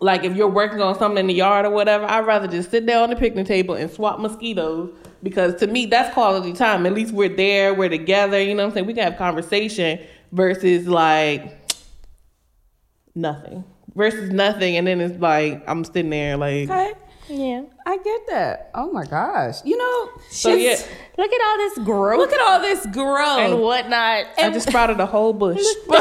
[0.00, 2.84] like if you're working on something in the yard or whatever, I'd rather just sit
[2.84, 6.84] down on the picnic table and swap mosquitoes because to me that's quality time.
[6.84, 8.40] At least we're there, we're together.
[8.42, 8.86] You know what I'm saying?
[8.86, 10.00] We can have conversation
[10.32, 11.60] versus like
[13.14, 13.64] nothing
[13.94, 16.68] versus nothing, and then it's like I'm sitting there like.
[16.70, 16.92] Okay.
[17.26, 17.62] Yeah.
[17.86, 18.70] I get that.
[18.74, 19.64] Oh my gosh.
[19.64, 23.38] You know, So just- yeah, Look at all this growth look at all this growth.
[23.38, 24.26] and whatnot.
[24.36, 25.56] I just sprouted a whole bush.
[25.88, 25.96] a we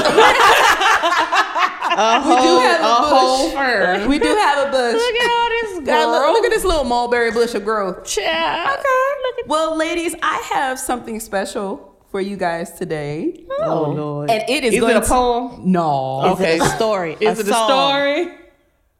[2.36, 3.10] do whole, have a, a bush.
[3.10, 4.08] whole fern.
[4.10, 4.94] We do have a bush.
[4.96, 6.08] Look at all this God, growth.
[6.26, 8.06] look, look at this little mulberry bush of growth.
[8.06, 8.80] Child.
[8.80, 9.44] Okay.
[9.48, 13.44] Well, ladies, I have something special for you guys today.
[13.50, 14.30] Oh, oh Lord!
[14.30, 15.72] And it is Is going it a to- poem?
[15.72, 16.36] No.
[16.36, 17.14] Is it a story?
[17.20, 18.28] Is it a story?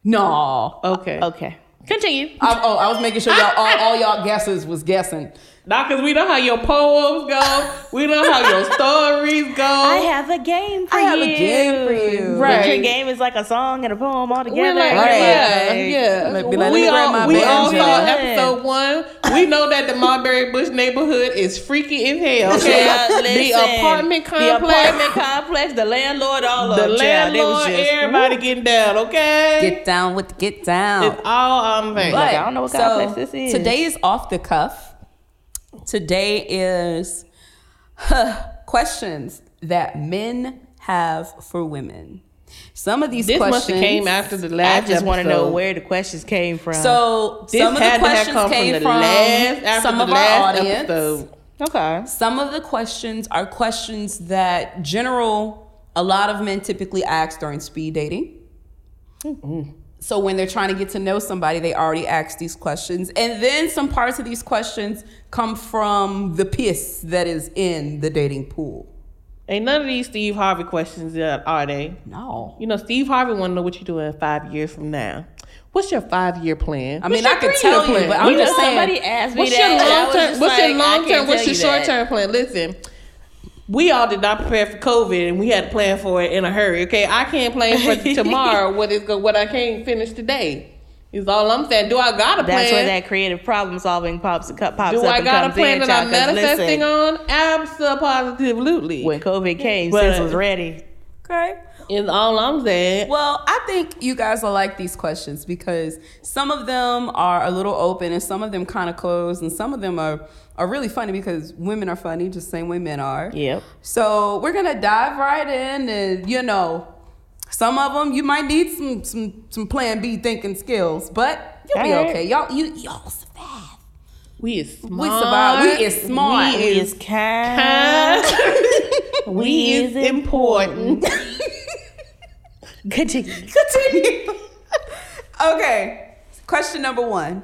[0.04, 0.80] No.
[0.84, 1.20] Okay.
[1.22, 1.58] Okay.
[1.86, 2.36] Continue.
[2.42, 5.32] I, oh, I was making sure y'all all, all y'all guesses was guessing.
[5.66, 7.74] Not because we know how your poems go.
[7.94, 9.64] We know how your stories go.
[9.64, 11.06] I have a game for I you.
[11.08, 12.38] I have a game for you.
[12.38, 14.60] But your game is like a song and a poem all together.
[14.60, 15.20] We're like, Right.
[15.20, 16.30] yeah, Like, yeah.
[16.34, 17.78] Like, be like, we me grab my all, we all banjo.
[17.86, 19.06] saw episode one.
[19.34, 22.58] We know that the Mulberry Bush neighborhood is freaky as hell.
[22.58, 26.92] Okay, Yeah, the apartment complex, The apartment complex, the landlord, all of the them.
[26.92, 28.98] was landlord, just- everybody getting down.
[28.98, 31.04] Okay, Get down with the get down.
[31.06, 32.12] it's all I'm saying.
[32.12, 33.54] But- I don't know what complex this is.
[33.54, 34.93] Today is off the cuff.
[35.86, 37.26] Today is
[38.66, 42.22] questions that men have for women.
[42.74, 44.86] Some of these this questions must have came after the last.
[44.86, 46.74] I just want to know where the questions came from.
[46.76, 49.82] So This some of the had to have questions come came from the last after
[49.82, 50.90] some the of last our audience.
[50.90, 51.30] episode.
[51.62, 52.06] okay.
[52.06, 57.60] Some of the questions are questions that general a lot of men typically ask during
[57.60, 58.40] speed dating.
[59.24, 59.72] Mm-hmm.
[60.04, 63.10] So when they're trying to get to know somebody, they already ask these questions.
[63.16, 68.10] And then some parts of these questions come from the piss that is in the
[68.10, 68.86] dating pool.
[69.48, 71.96] Ain't none of these Steve Harvey questions yet, are they?
[72.06, 72.58] No.
[72.60, 75.26] You know, Steve Harvey want to know what you're doing five years from now.
[75.72, 77.02] What's your five year plan?
[77.02, 78.10] I mean, I could tell you, plan?
[78.10, 78.78] but I'm You know, just saying.
[78.78, 79.70] somebody asked me What's that.
[79.70, 81.28] your long-term, What's your like, I long term?
[81.28, 82.30] What's your short term plan?
[82.30, 82.76] Listen,
[83.68, 86.44] we all did not prepare for COVID, and we had to plan for it in
[86.46, 86.84] a hurry.
[86.84, 90.70] Okay, I can't plan for tomorrow what is go what I can't finish today.
[91.12, 91.90] Is all I'm saying.
[91.90, 92.58] Do I got a plan?
[92.58, 95.54] That's where that creative problem solving pops pops up Do I and got a comes
[95.54, 97.20] plan in, that I'm child, 'cause manifesting listen, on?
[97.30, 99.04] Absolutely.
[99.04, 100.84] When COVID came, But- sis was ready.
[101.30, 101.56] Okay.
[101.90, 103.10] Is all I'm saying.
[103.10, 107.52] Well, I think you guys will like these questions because some of them are a
[107.52, 110.22] little open and some of them kind of closed and some of them are,
[110.56, 113.32] are really funny because women are funny just the same way men are.
[113.34, 113.64] Yep.
[113.82, 116.88] So we're gonna dive right in and you know,
[117.50, 121.84] some of them you might need some some some plan B thinking skills, but you'll
[121.84, 122.28] be okay.
[122.28, 123.78] Y'all you y'all survive.
[124.40, 125.02] we is smart.
[125.02, 125.64] We survive.
[125.64, 126.56] We is smart.
[126.56, 128.26] We is kind.
[129.28, 131.06] we is important.
[132.90, 133.34] Continue.
[133.34, 134.34] Continue.
[135.42, 136.18] okay.
[136.46, 137.44] Question number one.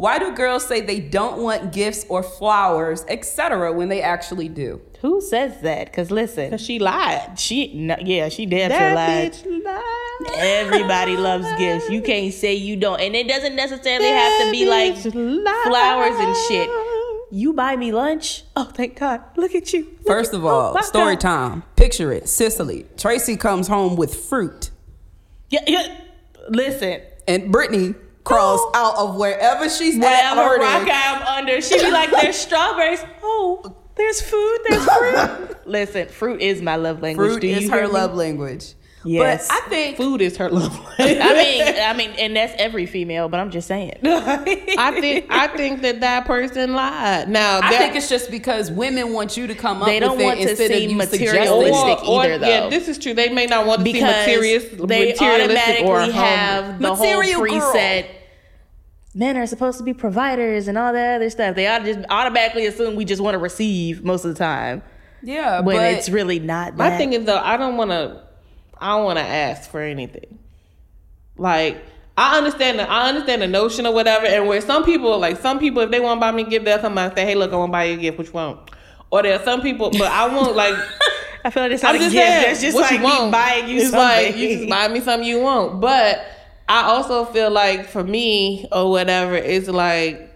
[0.00, 4.80] Why do girls say they don't want gifts or flowers, etc., when they actually do?
[5.02, 5.88] Who says that?
[5.88, 7.38] Because listen, Cause she lied.
[7.38, 9.32] she no, yeah, she damn sure lied.
[9.34, 10.38] bitch lied.
[10.38, 11.90] Everybody loves gifts.
[11.90, 15.64] You can't say you don't, and it doesn't necessarily have to be like lied.
[15.66, 16.70] flowers and shit.
[17.30, 18.44] You buy me lunch.
[18.56, 19.20] Oh, thank God!
[19.36, 19.82] Look at you.
[19.84, 21.20] Look First at- of all, oh, story God.
[21.20, 21.62] time.
[21.76, 22.26] Picture it.
[22.26, 22.86] Sicily.
[22.96, 24.70] Tracy comes home with fruit,
[25.50, 26.00] Yeah, yeah.
[26.48, 30.00] Listen, and Brittany crawls out of wherever she's at.
[30.36, 33.02] whatever rock I'm under, she be like, "There's strawberries.
[33.22, 34.58] Oh, there's food.
[34.68, 35.56] There's fruit.
[35.66, 37.30] Listen, fruit is my love language.
[37.32, 38.74] Fruit Do is her love language.
[39.02, 39.48] Yes.
[39.48, 40.78] But I think Food is her love.
[40.98, 43.98] I mean, I mean, and that's every female, but I'm just saying.
[44.04, 47.28] I think I think that that person lied.
[47.30, 50.24] Now I think it's just because women want you to come up They don't with
[50.26, 52.24] want it to instead seem of you materialistic suggesting it.
[52.34, 53.14] either, Yeah, this is true.
[53.14, 57.38] They may not want to see because materialist, they materialistic or automatically have the Material
[57.40, 57.72] whole girl.
[57.72, 58.06] preset.
[59.14, 61.56] Men are supposed to be providers and all that other stuff.
[61.56, 64.82] They ought to just automatically assume we just want to receive most of the time
[65.22, 66.76] Yeah, when but it's really not.
[66.76, 66.98] My that.
[66.98, 68.22] thing is though, I don't want to.
[68.80, 70.38] I don't want to ask for anything.
[71.36, 71.84] Like
[72.16, 75.58] I understand the I understand the notion or whatever, and where some people like some
[75.58, 77.34] people if they want to buy me a gift, they'll come out and say, "Hey,
[77.34, 78.18] look, I want to buy you a gift.
[78.18, 78.58] Which one?"
[79.10, 80.74] Or there are some people, but I want like
[81.44, 82.26] I feel like it's I'm a just gift.
[82.26, 83.32] saying, It's just like you me want.
[83.32, 83.98] buying you it's something.
[84.26, 85.80] like you just buy me something you want.
[85.80, 86.24] But
[86.68, 90.30] I also feel like for me or whatever, it's like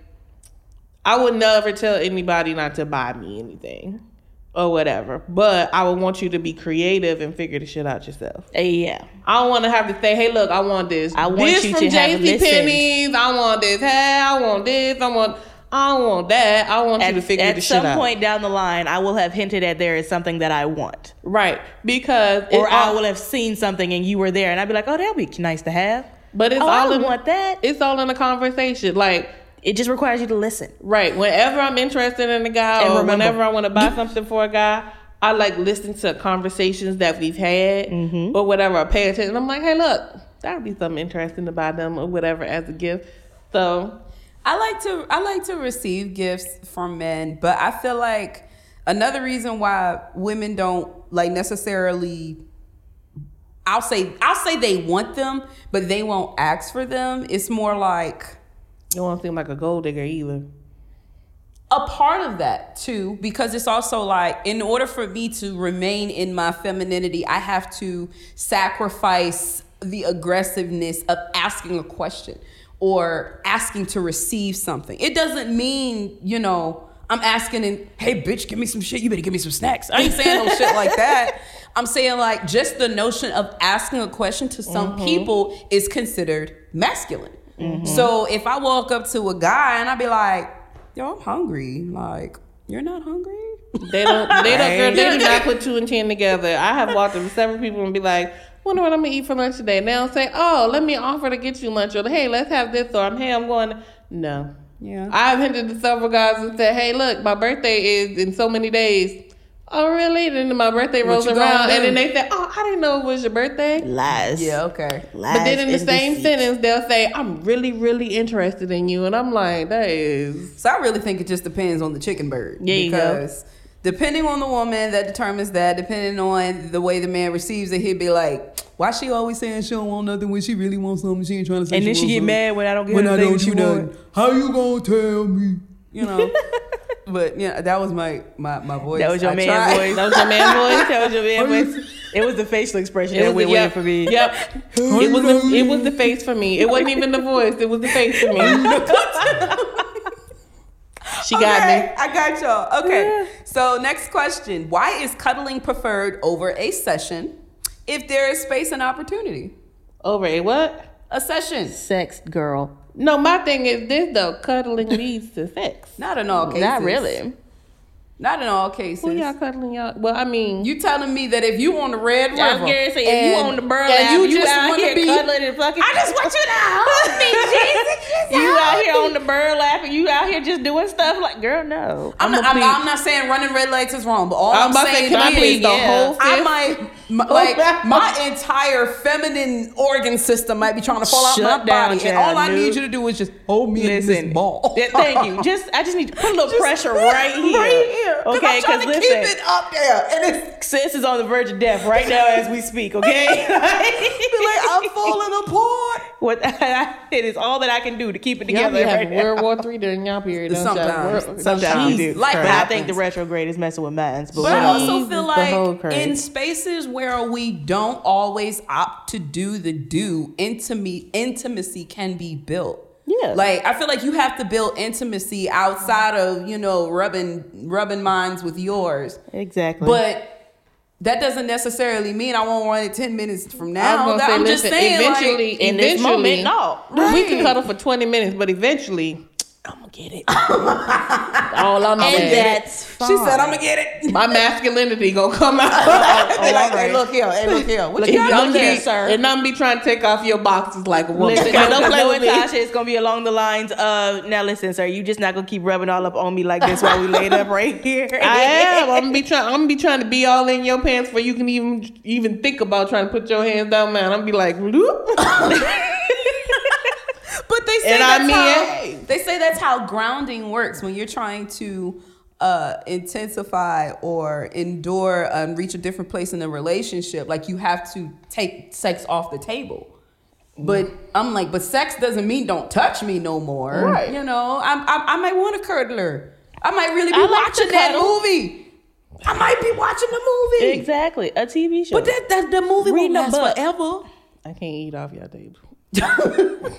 [1.04, 4.00] I would never tell anybody not to buy me anything
[4.54, 5.22] or whatever.
[5.28, 8.44] But I would want you to be creative and figure the shit out yourself.
[8.54, 9.04] Yeah.
[9.26, 11.14] I don't want to have to say, "Hey, look, I want this.
[11.14, 13.14] I want this you from to have JC Penney's.
[13.14, 13.80] I want this.
[13.80, 15.00] Hey, I want this.
[15.00, 15.38] I want.
[15.72, 16.70] I don't want that.
[16.70, 17.84] I want you to figure at the shit out.
[17.84, 20.52] At some point down the line, I will have hinted at there is something that
[20.52, 21.60] I want, right?
[21.84, 24.74] Because or I all- will have seen something and you were there, and I'd be
[24.74, 27.58] like, "Oh, that'd be nice to have." But it's oh, all would in want that.
[27.62, 28.94] It's all in a conversation.
[28.94, 29.30] Like
[29.64, 30.70] It just requires you to listen.
[30.80, 33.92] right, whenever I'm interested in a guy, And or remember- whenever I want to buy
[33.94, 34.84] something for a guy,
[35.22, 38.36] I like listen to conversations that we've had Mm-hmm.
[38.36, 38.76] or whatever.
[38.76, 39.34] I pay attention.
[39.36, 40.02] I'm like, hey, look,
[40.42, 43.08] that would be something interesting to buy them or whatever as a gift.
[43.52, 44.00] So
[44.44, 48.46] I like to I like to receive gifts from men, but I feel like
[48.86, 52.36] another reason why women don't like necessarily
[53.66, 57.26] I'll say I'll say they want them, but they won't ask for them.
[57.30, 58.36] It's more like
[58.94, 60.42] you don't want to seem like a gold digger either.
[61.70, 66.10] a part of that too because it's also like in order for me to remain
[66.10, 72.38] in my femininity i have to sacrifice the aggressiveness of asking a question
[72.80, 74.98] or asking to receive something.
[75.00, 79.00] It doesn't mean you know i'm asking and hey bitch give me some shit.
[79.00, 79.90] You better give me some snacks.
[79.90, 81.40] I ain't saying no shit like that.
[81.76, 85.04] I'm saying like just the notion of asking a question to some mm-hmm.
[85.04, 87.86] people is considered masculine Mm-hmm.
[87.86, 90.50] so if i walk up to a guy and i be like
[90.94, 91.82] yo, I'm hungry.
[91.82, 93.34] Like, you're not hungry?
[93.90, 94.28] They don't.
[94.44, 94.76] They don't.
[94.76, 96.56] Girl, they do not put two and ten together.
[96.56, 99.26] I have walked up to several people and be like, "Wonder what I'm gonna eat
[99.26, 102.08] for lunch today?" And they'll say, "Oh, let me offer to get you lunch," or
[102.08, 104.54] "Hey, let's have this," or "I'm hey, I'm going." No.
[104.80, 105.08] Yeah.
[105.10, 108.70] I've hinted to several guys and said, "Hey, look, my birthday is in so many
[108.70, 109.33] days."
[109.76, 110.28] Oh, really?
[110.30, 113.22] Then my birthday rolls around, and then they say, "Oh, I didn't know it was
[113.22, 114.40] your birthday." Lies.
[114.40, 115.04] yeah, okay.
[115.12, 116.22] Lies But then in the same deceit.
[116.22, 120.70] sentence, they'll say, "I'm really, really interested in you," and I'm like, "That is." So
[120.70, 122.58] I really think it just depends on the chicken bird.
[122.60, 122.96] There you go.
[123.14, 123.44] because
[123.82, 127.80] depending on the woman that determines that, depending on the way the man receives it,
[127.80, 131.02] he'd be like, why she always saying she don't want nothing when she really wants
[131.02, 131.24] something?
[131.24, 132.26] She ain't trying to say And then she get something.
[132.26, 133.86] mad when I don't get when her I the thing don't she do nothing.
[133.88, 133.98] want.
[134.14, 135.56] How you gonna tell me?
[135.92, 136.30] You know.
[137.06, 139.00] but yeah, that was my my, my voice.
[139.00, 139.76] That was your I man tried.
[139.76, 139.96] voice.
[139.96, 140.88] That was your man voice.
[140.88, 141.90] that was your man voice.
[142.14, 144.10] It was the facial expression It that was went the, with yep, for me.
[144.10, 144.34] Yep.
[144.76, 146.60] It was the it was the face for me.
[146.60, 147.54] It wasn't even the voice.
[147.58, 148.38] It was the face for me.
[151.26, 151.94] she got Okay, me.
[151.98, 152.84] I got y'all.
[152.84, 153.28] Okay.
[153.44, 157.38] So next question: Why is cuddling preferred over a session
[157.86, 159.54] if there is space and opportunity?
[160.04, 160.90] Over a what?
[161.10, 161.68] a session.
[161.68, 162.76] Sex girl.
[162.94, 165.90] No, my thing is this though: cuddling leads to sex.
[165.98, 166.62] Not in all cases.
[166.62, 167.32] Not really.
[168.16, 169.04] Not in all cases.
[169.04, 169.92] Who y'all cuddling y'all?
[169.96, 172.60] Well, I mean, You telling me that if you on the red river, I was
[172.60, 174.94] gonna say if you on the burn and you, you, just out want here to
[174.94, 175.82] be, cuddling and fucking.
[175.82, 178.30] I just want you to hold me, Jesus.
[178.30, 179.92] Just you out here on the bird laughing.
[179.92, 182.14] You out here just doing stuff like, girl, no.
[182.20, 184.86] I'm, not, I'm, I'm not saying running red lights is wrong, but all I'm I'm,
[184.86, 186.04] say, saying can I is please the yeah.
[186.06, 191.26] whole I might my, like my entire feminine organ system might be trying to fall
[191.26, 192.58] out Shut my down, body, and child, all I dude.
[192.58, 194.74] need you to do is just hold me in this ball.
[194.76, 195.42] Thank you.
[195.42, 197.58] Just I just need to put a little pressure right here.
[197.58, 198.03] right here.
[198.26, 201.50] Okay, because to keep listen, it up there, and it's sis is on the verge
[201.50, 202.94] of death right now as we speak.
[202.94, 206.02] Okay, be like I'm falling apart.
[206.20, 206.38] what
[207.12, 209.10] it is all that I can do to keep it y'all together be right having
[209.10, 209.22] now.
[209.24, 210.52] World War Three during y'all period.
[210.52, 210.76] don't y'all?
[210.76, 211.26] Sometimes.
[211.26, 212.14] World- Sometimes we do.
[212.18, 214.30] life but I think the retrograde is messing with minds.
[214.30, 219.58] But, But I also feel like in spaces where we don't always opt to do
[219.58, 222.80] the do, intimacy intimacy can be built.
[223.22, 223.34] Yeah.
[223.34, 228.02] Like I feel like you have to build intimacy outside of, you know, rubbing rubbing
[228.02, 229.18] minds with yours.
[229.32, 229.86] exactly.
[229.86, 230.30] But
[231.00, 234.16] that doesn't necessarily mean I won't run it 10 minutes from now.
[234.16, 236.80] say, I'm just saying eventually, like, in this eventually, moment, no.
[236.92, 237.26] we Right.
[237.26, 239.26] can cuddle for 20 minutes, but eventually,
[239.66, 240.24] I'm gonna get it.
[240.28, 243.08] All I'm and that's fine.
[243.08, 244.12] she said I'm gonna get it.
[244.12, 245.70] my masculinity gonna come out.
[245.70, 247.88] They oh, oh, oh, like, all hey, look here, hey, look here.
[247.88, 249.08] What Look, you if got you up look there, here, sir.
[249.08, 251.36] And I'm be trying to take off your boxes like a woman.
[251.36, 252.28] Listen, don't don't play with with me.
[252.28, 252.54] Tasha.
[252.62, 254.42] It's gonna be along the lines of now.
[254.42, 257.00] Listen, sir, you just not gonna keep rubbing all up on me like this while
[257.00, 258.08] we laid up right here.
[258.22, 258.90] I am.
[258.90, 259.46] I'm gonna be trying.
[259.46, 262.42] I'm gonna be trying to be all in your pants before you can even even
[262.42, 264.12] think about trying to put your hands down, man.
[264.12, 265.90] I'm gonna be like, "Bloop."
[267.48, 270.94] But they say And I that's mean how, they say that's how grounding works when
[270.94, 272.02] you're trying to
[272.40, 277.28] uh, intensify or endure and reach a different place in a relationship.
[277.28, 279.90] Like you have to take sex off the table.
[280.56, 283.72] But I'm like, but sex doesn't mean don't touch me no more.
[283.72, 284.12] Right.
[284.12, 286.30] You know, I'm, I, I might want a curdler.
[286.62, 288.60] I might really be like watching that movie.
[289.26, 290.20] I might be watching the
[290.60, 290.78] movie.
[290.78, 291.96] exactly a TV show.
[291.96, 293.56] But that, that the movie Reading won't a last book.
[293.56, 294.10] forever.
[294.44, 295.60] I can't eat off your table.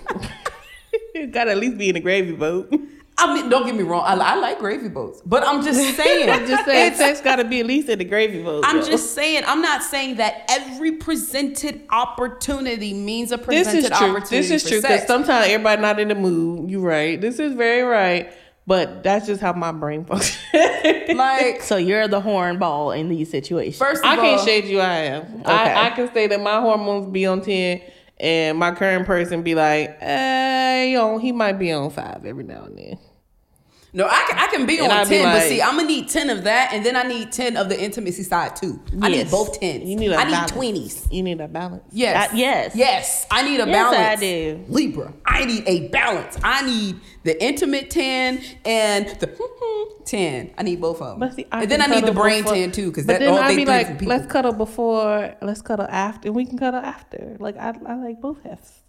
[1.15, 2.73] you gotta at least be in a gravy boat.
[3.17, 4.03] I mean, don't get me wrong.
[4.05, 6.29] I, I like gravy boats, but I'm just saying.
[6.29, 8.65] I'm just saying, sex gotta be at least in the gravy boat.
[8.67, 8.85] I'm yo.
[8.85, 9.43] just saying.
[9.47, 14.09] I'm not saying that every presented opportunity means a presented This is true.
[14.09, 14.47] opportunity.
[14.47, 16.69] This is true because sometimes everybody not in the mood.
[16.69, 17.19] You're right.
[17.19, 18.31] This is very right.
[18.67, 20.39] But that's just how my brain functions.
[21.15, 23.77] like so you're the hornball in these situations.
[23.77, 24.79] first of I can't shade you.
[24.79, 25.41] I am.
[25.41, 25.51] Okay.
[25.51, 27.81] I, I can say that my hormones be on ten,
[28.19, 32.63] and my current person be like, you know, he might be on five every now
[32.63, 32.99] and then.
[33.95, 35.87] No, I can, I can be And on I'd be ten, but see, I'm gonna
[35.87, 38.79] need ten of that, and then I need ten of the intimacy side too.
[39.01, 39.87] I need both tens.
[39.89, 41.07] You need a I need twenties.
[41.09, 41.83] You need a balance.
[41.91, 42.29] Yes.
[42.31, 42.75] Uh, yes.
[42.75, 43.25] Yes.
[43.31, 44.65] I need a Yes, I do.
[44.67, 45.13] Libra.
[45.25, 46.37] I need a balance.
[46.43, 49.27] I need the intimate 10 and the
[50.05, 50.53] 10.
[50.57, 51.19] I need both of them.
[51.19, 53.19] But see, I and then I need the brain before- 10 too, because But that
[53.19, 56.57] then all I'd they be like, let's cuddle before, let's cuddle after, and we can
[56.57, 57.37] cuddle after.
[57.39, 58.81] Like I, I like both halves.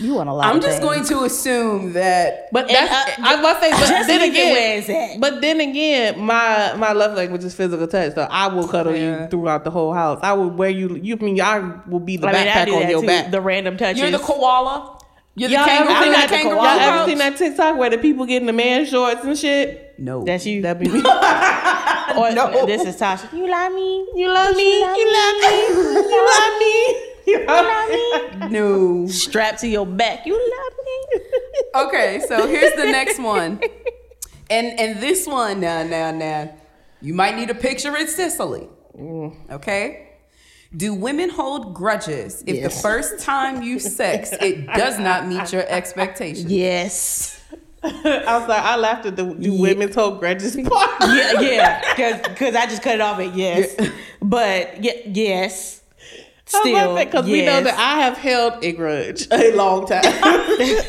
[0.00, 0.46] You want a lot.
[0.46, 0.88] I'm of just things.
[0.90, 3.70] going to assume that But And, that's uh, I was about to say.
[3.72, 5.20] But just then leave it again, where it's at.
[5.20, 8.14] but then again, my my love language is physical touch.
[8.14, 9.24] So I will cuddle Yeah.
[9.24, 10.18] you throughout the whole house.
[10.22, 10.96] I will wear you.
[10.96, 13.06] You mean I will be the I backpack do on your too.
[13.06, 13.30] back.
[13.30, 14.00] The random touches.
[14.00, 14.96] you're the koala.
[15.36, 16.02] You're the Y'all ever kangaroo.
[16.02, 16.28] seen the that?
[16.28, 19.38] kangaroo Y'all ever seen that TikTok where the people get in the man shorts and
[19.38, 19.94] shit?
[19.98, 20.24] No.
[20.24, 20.62] That's you.
[20.62, 20.98] That be me.
[20.98, 22.66] Or No.
[22.66, 23.32] this is Tasha.
[23.32, 24.06] You love me.
[24.16, 24.78] You love me.
[24.80, 25.56] You love me.
[25.68, 26.10] You love me.
[26.10, 27.06] You love me.
[28.50, 29.06] No.
[29.06, 30.26] Strapped to your back.
[30.26, 31.20] You love me.
[31.86, 33.60] Okay, so here's the next one.
[34.50, 36.52] And and this one now now now
[37.00, 38.68] you might need a picture in Sicily.
[38.98, 39.50] Mm.
[39.50, 40.08] Okay?
[40.76, 45.64] Do women hold grudges if the first time you sex it does not meet your
[45.66, 46.50] expectations?
[46.50, 47.42] Yes.
[47.82, 50.90] I was like, I laughed at the do women's whole grudges part.
[51.00, 52.22] Yeah, yeah.
[52.28, 53.74] Because I just cut it off at yes.
[54.20, 55.79] But yeah, yes.
[56.50, 60.02] Still, because we know that I have held a grudge a long time.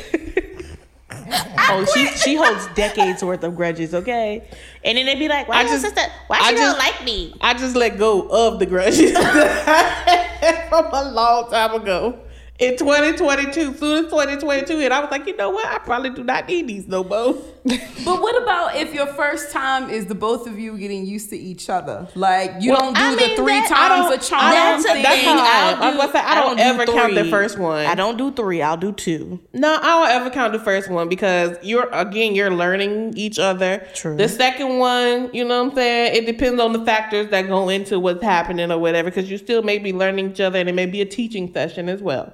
[1.74, 4.44] Oh, she she holds decades worth of grudges, okay?
[4.84, 6.02] And then they'd be like, "Why I your just- sister?
[6.28, 9.12] Why I she just- don't like me?" I just let go of the grudges
[10.70, 12.20] from a long time ago.
[12.62, 15.66] In 2022, soon as 2022, and I was like, you know what?
[15.66, 17.36] I probably do not need these no more.
[18.04, 21.38] But what about if your first time is the both of you getting used to
[21.38, 22.08] each other?
[22.16, 24.46] Like you Well, don't do I the mean, three that- times I don't- a charm
[24.46, 25.04] I That's a thing.
[25.04, 25.78] That's how I am.
[25.78, 27.86] I'll I was do- gonna say, I don't ever count the first one.
[27.86, 28.62] I don't do three.
[28.64, 29.40] I'll do two.
[29.54, 33.86] No, I don't ever count the first one because you're again you're learning each other.
[33.94, 34.18] True.
[34.18, 36.16] The second one, you know what I'm saying?
[36.16, 39.62] It depends on the factors that go into what's happening or whatever, because you still
[39.62, 42.34] may be learning each other and it may be a teaching session as well.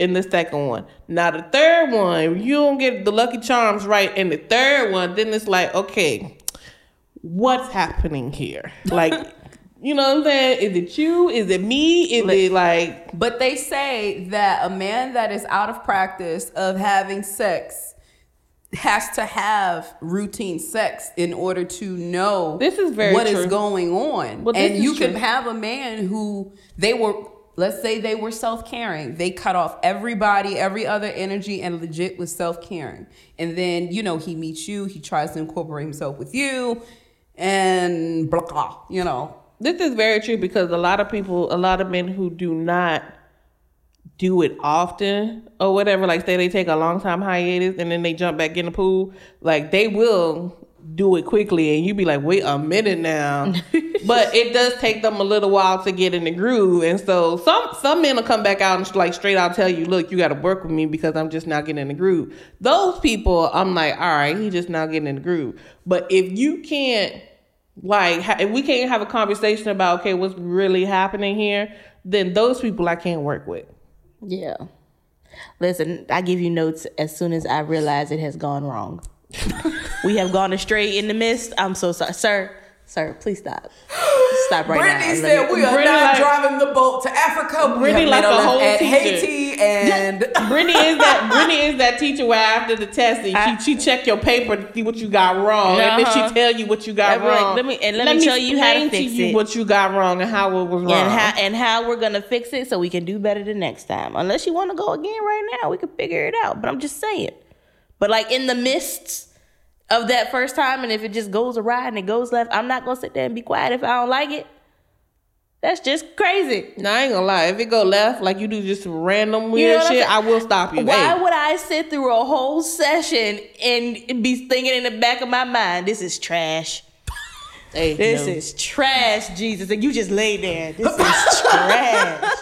[0.00, 0.86] In the second one.
[1.08, 5.14] Now the third one, you don't get the Lucky Charms right in the third one,
[5.14, 6.38] then it's like, okay,
[7.20, 8.72] what's happening here?
[8.86, 9.12] Like,
[9.82, 10.58] you know what I'm saying?
[10.72, 11.28] Is it you?
[11.28, 12.04] Is it me?
[12.04, 16.76] Is it like But they say that a man that is out of practice of
[16.76, 17.94] having sex
[18.72, 23.46] has to have routine sex in order to know This is very what is true.
[23.48, 24.44] going on.
[24.44, 27.14] Well, and is you can have a man who they were
[27.60, 29.16] let's say they were self-caring.
[29.16, 33.06] They cut off everybody, every other energy and legit was self-caring.
[33.38, 36.82] And then, you know, he meets you, he tries to incorporate himself with you
[37.36, 39.36] and blah blah, you know.
[39.60, 42.54] This is very true because a lot of people, a lot of men who do
[42.54, 43.04] not
[44.16, 48.02] do it often or whatever, like say they take a long time hiatus and then
[48.02, 50.59] they jump back in the pool, like they will
[50.94, 53.52] do it quickly and you be like, wait a minute now.
[54.06, 56.82] but it does take them a little while to get in the groove.
[56.82, 59.84] And so some some men will come back out and like straight out tell you,
[59.84, 62.34] look, you gotta work with me because I'm just not getting in the groove.
[62.60, 65.60] Those people, I'm like, all right, he just not getting in the groove.
[65.86, 67.22] But if you can't
[67.82, 71.72] like ha- if we can't have a conversation about okay what's really happening here
[72.04, 73.64] then those people i can't work with
[74.22, 74.56] Yeah.
[75.60, 79.00] Listen, I give you notes as soon as I realize it has gone wrong.
[80.04, 81.52] we have gone astray in the mist.
[81.58, 82.12] I'm so sorry.
[82.14, 82.56] Sir,
[82.86, 83.70] sir, please stop.
[84.46, 84.82] Stop right now.
[84.98, 87.76] Brittany Let said me- we are Brittany not like- driving the boat to Africa.
[87.78, 88.96] Brittany have made like a whole at teacher.
[88.96, 93.76] Haiti and brittany is that brittany is that teacher where after the testing she, she
[93.78, 96.28] check your paper to see what you got wrong and then Uh-huh.
[96.28, 98.34] she tell you what you got Let me- wrong let me- and let me show
[98.36, 99.34] you how to explain fix you it.
[99.34, 102.22] what you got wrong and how it was wrong and how and how we're gonna
[102.22, 104.16] fix it so we can do better the next time.
[104.16, 106.62] Unless you want to go again right now, we can figure it out.
[106.62, 107.30] But I'm just saying.
[108.00, 109.28] But like in the midst
[109.90, 112.66] of that first time, and if it just goes awry and it goes left, I'm
[112.66, 114.46] not gonna sit there and be quiet if I don't like it.
[115.62, 116.72] That's just crazy.
[116.78, 119.50] now i ain't gonna lie if it go left like you do just some random
[119.50, 122.24] weird know I'm shit i will stop you Why Hey, would I sit through a
[122.24, 126.82] whole session and be thinking in the back of my mind, this is trash.
[127.72, 128.32] Hey, This no.
[128.32, 129.70] is trash, Jesus.
[129.70, 130.72] And you just lay there.
[130.72, 132.34] This is trash.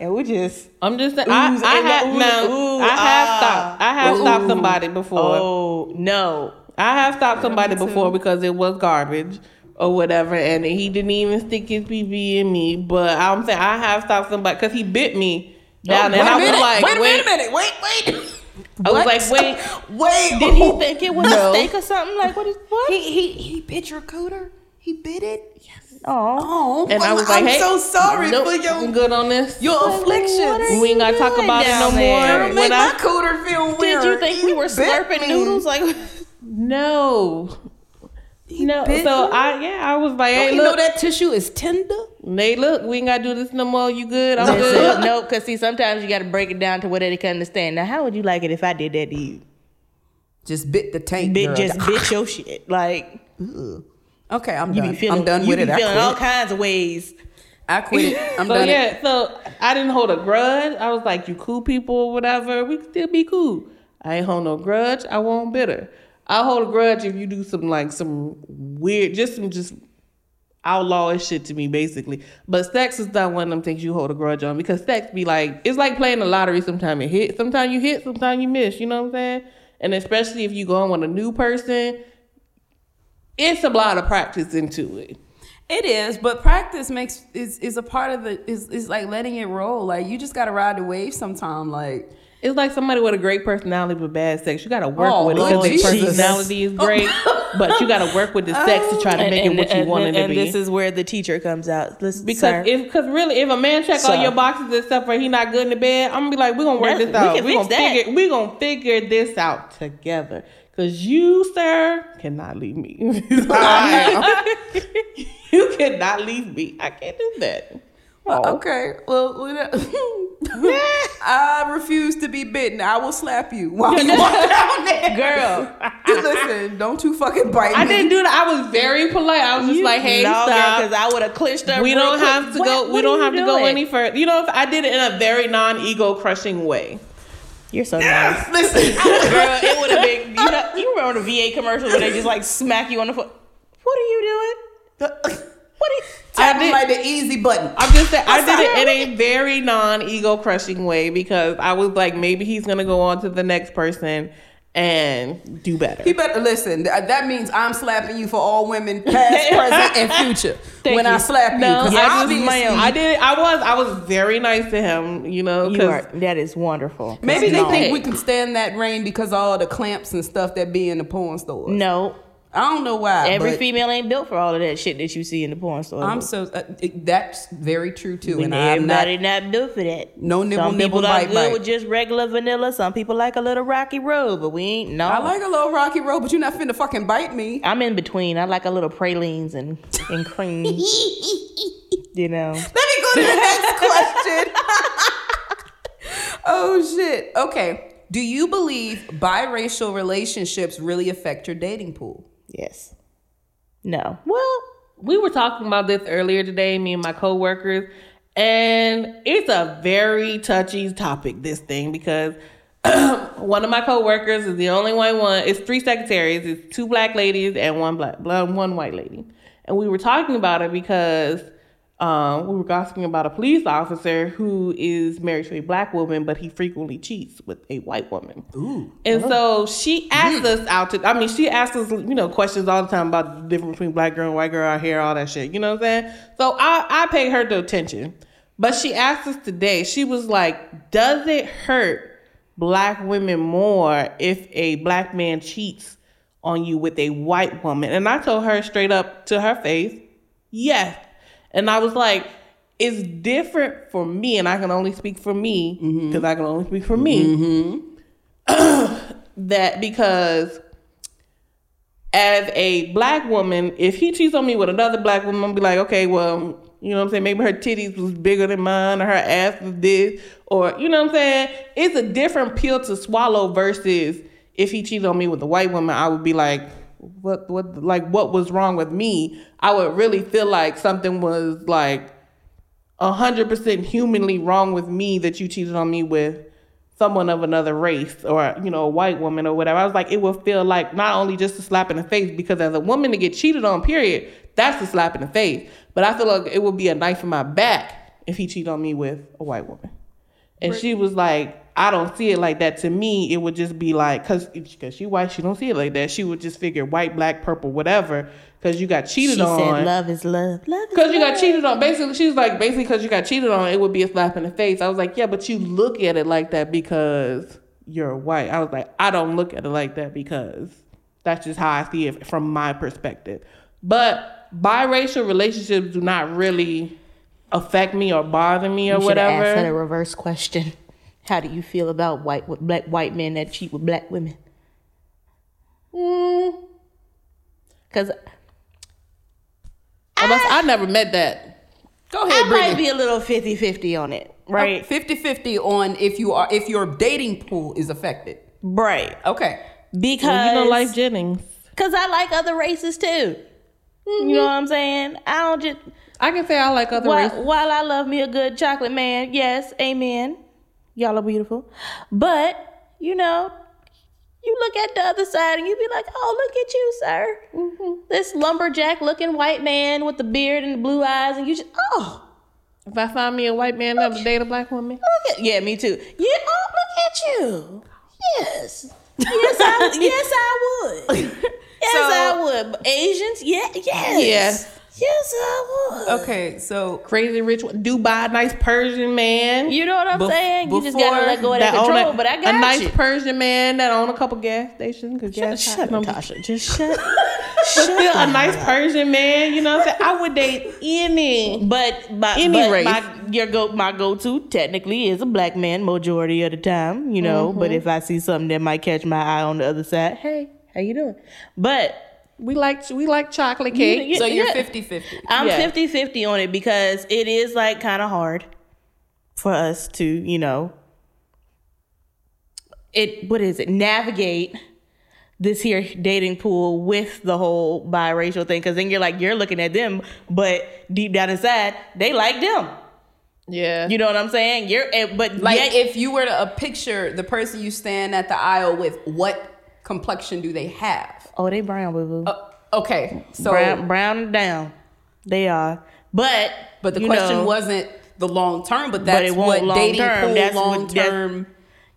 [0.00, 1.28] And we just I'm just saying.
[1.30, 2.44] I, I and have ooh, now.
[2.46, 3.36] ooh, I have ah.
[3.38, 3.82] stopped.
[3.82, 5.20] I have stopped somebody before.
[5.36, 6.52] Oh no.
[6.78, 9.38] I have stopped somebody before because it was garbage
[9.76, 12.76] or whatever, and he didn't even stick his BB in me.
[12.76, 16.30] But I'm saying I have stopped somebody because he bit me down, wait and a
[16.32, 18.32] I was minute, like, wait, wait, a minute, wait, wait.
[18.84, 19.58] I was like, wait.
[19.90, 21.50] Wait, Did he think it was No.
[21.52, 22.16] a steak or something?
[22.18, 22.90] Like what is what?
[22.92, 24.50] He he he bit your cooter.
[24.86, 25.58] He bit it.
[25.62, 25.98] Yes.
[26.04, 26.36] Oh.
[26.38, 29.28] Oh, And I was like, I'm hey, so sorry nope, for I'm your good on
[29.28, 29.60] this.
[29.60, 30.80] your affliction.
[30.80, 32.38] we ain't gotta talk about it no there?
[32.38, 32.54] more.
[32.54, 34.02] Make When my I, cooter feel weird.
[34.02, 35.26] Did you think we were slurping me.
[35.26, 35.64] noodles?
[35.64, 35.96] Like
[36.40, 37.58] no,
[38.48, 38.84] no.
[38.84, 38.92] So
[39.26, 39.32] you?
[39.32, 41.96] I yeah, I was like, Don't hey, you know look, that tissue is tender?
[42.22, 43.90] Nate, look, we ain't gotta do this no more.
[43.90, 44.38] You good?
[44.38, 45.00] I'm good.
[45.04, 47.74] no, because see, sometimes you got to break it down to what they can understand.
[47.74, 49.42] Now, how would you like it if I did that to you?
[50.44, 51.34] Just bit the tank.
[51.34, 51.56] Bit, girl.
[51.56, 52.68] just bit your shit.
[52.70, 53.20] Like
[54.30, 54.90] okay, I'm you done.
[54.92, 55.70] be feeling, I'm done you with be it.
[55.70, 56.04] I feeling quit.
[56.04, 57.14] all kinds of ways.
[57.68, 58.18] I quit.
[58.38, 58.68] I'm So done.
[58.68, 58.72] It.
[58.72, 60.76] yeah, so I didn't hold a grudge.
[60.78, 63.64] I was like, you cool people or whatever, we can still be cool.
[64.02, 65.04] I ain't hold no grudge.
[65.10, 65.90] I won't bitter.
[66.28, 69.74] I hold a grudge if you do some like some weird, just some just
[70.64, 72.22] outlawish shit to me, basically.
[72.48, 75.08] But sex is not one of them things you hold a grudge on because sex
[75.14, 76.60] be like it's like playing the lottery.
[76.60, 78.80] Sometimes it hit, sometimes you hit, sometimes you miss.
[78.80, 79.42] You know what I'm saying?
[79.80, 81.98] And especially if you go on with a new person,
[83.38, 85.16] it's a lot of practice into it.
[85.68, 89.34] It is, but practice makes is is a part of the is is like letting
[89.36, 89.84] it roll.
[89.84, 91.72] Like you just gotta ride the wave sometime.
[91.72, 92.08] Like
[92.40, 94.62] It's like somebody with a great personality but bad sex.
[94.62, 97.10] You got to work Oh, with it Lord because their personality is great,
[97.58, 99.84] but you got to work with the sex to try to make it what you
[99.86, 100.36] want it to and be.
[100.36, 102.00] this is where the teacher comes out.
[102.00, 105.04] Listen, because sir, if because really, if a man check all your boxes and stuff,
[105.06, 107.06] for he not good in the bed, I'm gonna be like, we're gonna work Yeah,
[107.06, 107.34] this out.
[107.34, 107.92] can We're fix gonna that.
[107.96, 110.44] figure we gonna figure this out together.
[110.76, 112.96] Cause you, sir, cannot leave me.
[115.50, 116.76] you cannot leave me.
[116.78, 117.80] I can't do that.
[118.28, 118.56] Oh.
[118.56, 119.40] okay, well,
[121.22, 122.80] I refuse to be bitten.
[122.80, 125.16] I will slap you while you walk down there.
[125.16, 125.76] girl,
[126.08, 127.74] Listen, don't you fucking bite me.
[127.76, 128.46] I didn't do that.
[128.46, 129.40] I was very polite.
[129.40, 130.82] I was just like, hey, no, stop.
[130.82, 131.82] because I would have cliched up.
[131.82, 132.28] we don't quick.
[132.28, 132.82] have to What- go.
[132.82, 134.16] what we don't you have to go any further.
[134.18, 136.98] You know, if I did it in a very non-ego crushing way.
[137.72, 139.58] You're so nice, Listen, girl.
[139.62, 140.28] It would have been.
[140.36, 143.12] You know, you remember the VA commercial where they just like smack you on the
[143.14, 143.28] foot.
[143.82, 144.54] What are you
[144.98, 145.10] doing?
[145.78, 145.90] What?
[145.90, 146.02] Are you,
[146.38, 147.72] I did- like the easy button.
[147.76, 151.90] I'm just saying, I did it in a very non-ego crushing way because I was
[151.90, 154.30] like, maybe he's gonna go on to the next person,
[154.76, 156.02] and do better.
[156.02, 156.84] He better listen.
[156.84, 160.58] th- That means I'm slapping you for all women, past, present, and future.
[160.84, 161.10] Thank when you.
[161.12, 162.78] I slap you, No, because I obviously, ma'am.
[162.78, 163.18] I did.
[163.18, 163.62] I was.
[163.62, 165.24] I was very nice to him.
[165.26, 167.18] You know, You 'cause- are that is wonderful.
[167.22, 167.70] maybe they No.
[167.70, 170.90] think we can stand that rain because of all the clamps and stuff that be
[170.90, 171.68] in the porn store.
[171.70, 172.14] No,
[172.52, 173.28] I don't know why.
[173.28, 175.82] every female ain't built for all of that shit that you see in the porn
[175.82, 176.02] store.
[176.02, 179.06] I'm so uh, it- that's very true too, and I'm not.
[179.06, 180.20] everybody not, built for that.
[180.20, 181.52] No nibble, Some nibble, people are bite, good bite.
[181.52, 182.72] with just regular vanilla.
[182.72, 184.90] Some people like a little rocky road, but we ain't.
[184.92, 187.60] No, I like a little rocky road, but you're not finna fucking bite me.
[187.62, 188.38] I'm in between.
[188.38, 189.76] I like a little pralines and
[190.08, 190.64] and cream.
[192.14, 194.54] you know, Let me go to the next question.
[196.46, 197.32] oh shit.
[197.36, 197.92] Okay.
[198.10, 202.24] Do you believe biracial relationships really affect your dating pool?
[202.48, 202.94] Yes.
[203.84, 204.18] No.
[204.24, 204.62] Well,
[204.98, 207.90] we were talking about this earlier today, me and my coworkers,
[208.34, 211.42] and it's a very touchy topic.
[211.42, 212.34] This thing because
[213.36, 215.42] one of my coworkers is the only white one.
[215.44, 216.46] It's three secretaries.
[216.46, 219.24] It's two black ladies and one black, one white lady.
[219.64, 221.42] And we were talking about it because
[221.98, 226.24] um, we were gossiping about a police officer who is married to a black woman,
[226.24, 228.44] but he frequently cheats with a white woman.
[228.54, 228.92] Ooh.
[229.06, 232.68] And so she asked us out to, I mean, she asked us, you know, questions
[232.68, 235.14] all the time about the difference between black girl and white girl, our hair, all
[235.14, 235.54] that shit.
[235.54, 236.14] You know what I'm saying?
[236.36, 238.14] So I, I paid her the attention.
[238.58, 242.18] But she asked us today, she was like, does it hurt
[242.58, 245.96] black women more if a black man cheats
[246.42, 247.92] on you with a white woman?
[247.92, 249.98] And I told her straight up to her face,
[250.50, 250.98] yes.
[251.56, 252.28] And I was like,
[252.78, 256.08] it's different for me, and I can only speak for me mm-hmm.
[256.08, 257.24] because I can only speak for me.
[258.46, 259.12] Mm-hmm.
[259.38, 260.60] that because
[262.12, 265.62] as a black woman, if he cheats on me with another black woman, I'm be
[265.62, 267.22] like, okay, well, you know what I'm saying?
[267.22, 271.04] Maybe her titties was bigger than mine, or her ass was this, or you know
[271.04, 271.48] what I'm saying?
[271.74, 274.20] It's a different pill to swallow versus
[274.54, 276.68] if he cheats on me with a white woman, I would be like,
[277.20, 279.40] what, what, like, what was wrong with me?
[279.60, 282.12] I would really feel like something was like
[283.00, 286.46] hundred percent humanly wrong with me that you cheated on me with
[286.98, 289.78] someone of another race or you know a white woman or whatever.
[289.78, 292.34] I was like, it would feel like not only just a slap in the face
[292.36, 295.68] because as a woman to get cheated on, period, that's a slap in the face.
[295.94, 298.68] But I feel like it would be a knife in my back if he cheated
[298.68, 299.90] on me with a white woman.
[300.62, 302.78] And she was like, I don't see it like that.
[302.78, 304.48] To me, it would just be like, cause,
[304.80, 306.10] cause she white, she don't see it like that.
[306.10, 308.30] She would just figure white, black, purple, whatever,
[308.62, 309.58] cause you got cheated she on.
[309.58, 310.66] said, "Love is love.
[310.66, 311.34] Love is Because you love.
[311.34, 311.78] got cheated on.
[311.78, 314.36] Basically, she was like, basically, because you got cheated on, it would be a slap
[314.38, 314.80] in the face.
[314.80, 318.48] I was like, yeah, but you look at it like that because you're white.
[318.48, 320.70] I was like, I don't look at it like that because
[321.24, 323.42] that's just how I see it from my perspective.
[323.82, 326.98] But biracial relationships do not really
[327.52, 329.78] affect me or bother me or You should have asked the whatever.
[329.78, 330.72] reverse question.
[331.28, 334.36] How do you feel about white black white men that cheat with black women?
[335.94, 336.64] Mm,
[337.88, 338.10] Because
[340.16, 341.70] unless I never met that.
[342.10, 344.86] Go ahead, I ahead, might be a little 50-50 on it, right?
[344.88, 348.38] 50-50 on if you are if your dating pool is affected.
[348.62, 349.16] right.
[349.24, 349.64] Okay.
[349.98, 351.40] Because Well, you know, Lyfe Jennings.
[351.76, 353.36] Cause I like other races too.
[354.06, 355.16] You know what I'm saying?
[355.26, 355.78] I don't just
[356.20, 357.44] I can say I like other while, races.
[357.44, 360.36] while I love me a good chocolate man, yes, amen.
[360.96, 361.70] Y'all are beautiful.
[362.10, 362.56] But,
[362.98, 363.52] you know,
[364.42, 367.38] you look at the other side and you be like, oh, look at you, sir.
[367.54, 368.00] Mm-hmm.
[368.08, 371.68] This lumberjack looking white man with the beard and the blue eyes, and you just,
[371.92, 372.22] oh,
[372.86, 375.60] If I find me a white man would date a black woman, look at, yeah,
[375.60, 376.00] me too.
[376.18, 377.82] Yeah, oh, look at you.
[378.38, 378.92] Yes.
[379.18, 381.52] Yes, I, yes, I would.
[381.82, 382.42] Yes, So- I
[382.72, 382.86] would.
[382.86, 384.22] Asians, yeah, yes.
[384.24, 384.75] Yes.
[384.98, 386.20] Yes, I would.
[386.22, 389.70] Okay, so crazy rich Dubai, nice Persian man.
[389.70, 390.70] You know what I'm Bef- saying?
[390.72, 392.10] You just gotta let go of that, own control.
[392.10, 392.88] a, but I got a nice you.
[392.88, 395.20] Persian man that own a couple gas stations.
[395.20, 396.42] Cause gas Shut up, Tasha.
[396.42, 396.98] Just shut.
[397.64, 400.02] Still a nice Persian man, you know what I'm saying?
[400.02, 401.66] I would date any.
[401.66, 402.84] But my, Any but race.
[402.84, 407.10] my your go my go to technically is a black man majority of the time,
[407.14, 407.52] you know.
[407.52, 407.78] But mm-hmm.
[407.78, 410.80] if I see something that might catch my eye on the other side, hey, how
[410.80, 411.16] you doing?
[411.56, 412.05] But
[412.38, 414.08] We like we like chocolate cake.
[414.08, 414.62] Yeah, so you're yeah.
[414.62, 415.02] 50-50.
[415.28, 415.56] I'm Yeah.
[415.56, 418.44] 50 50 on it because it is like kind of hard
[419.36, 420.72] for us to, you know,
[422.92, 424.54] it, what is it, navigate
[425.38, 428.62] this here dating pool with the whole biracial thing.
[428.62, 430.62] Cause then you're like, you're looking at them, but
[430.92, 432.68] deep down inside, they like them.
[433.48, 433.88] Yeah.
[433.88, 434.68] You know what I'm saying?
[434.68, 438.14] You're, eh, but Like yet, if you were to uh, picture the person you stand
[438.14, 439.55] at the aisle with, what
[439.86, 441.30] complexion do they have?
[441.38, 442.24] oh, they brown, boo boo.
[442.30, 444.72] Uh, okay, so brown, brown down.
[445.24, 445.82] They are.
[446.12, 446.50] But,
[446.82, 450.24] but the question know, wasn't the long term, but that's won't what dating term.
[450.26, 451.46] pool That's what- long term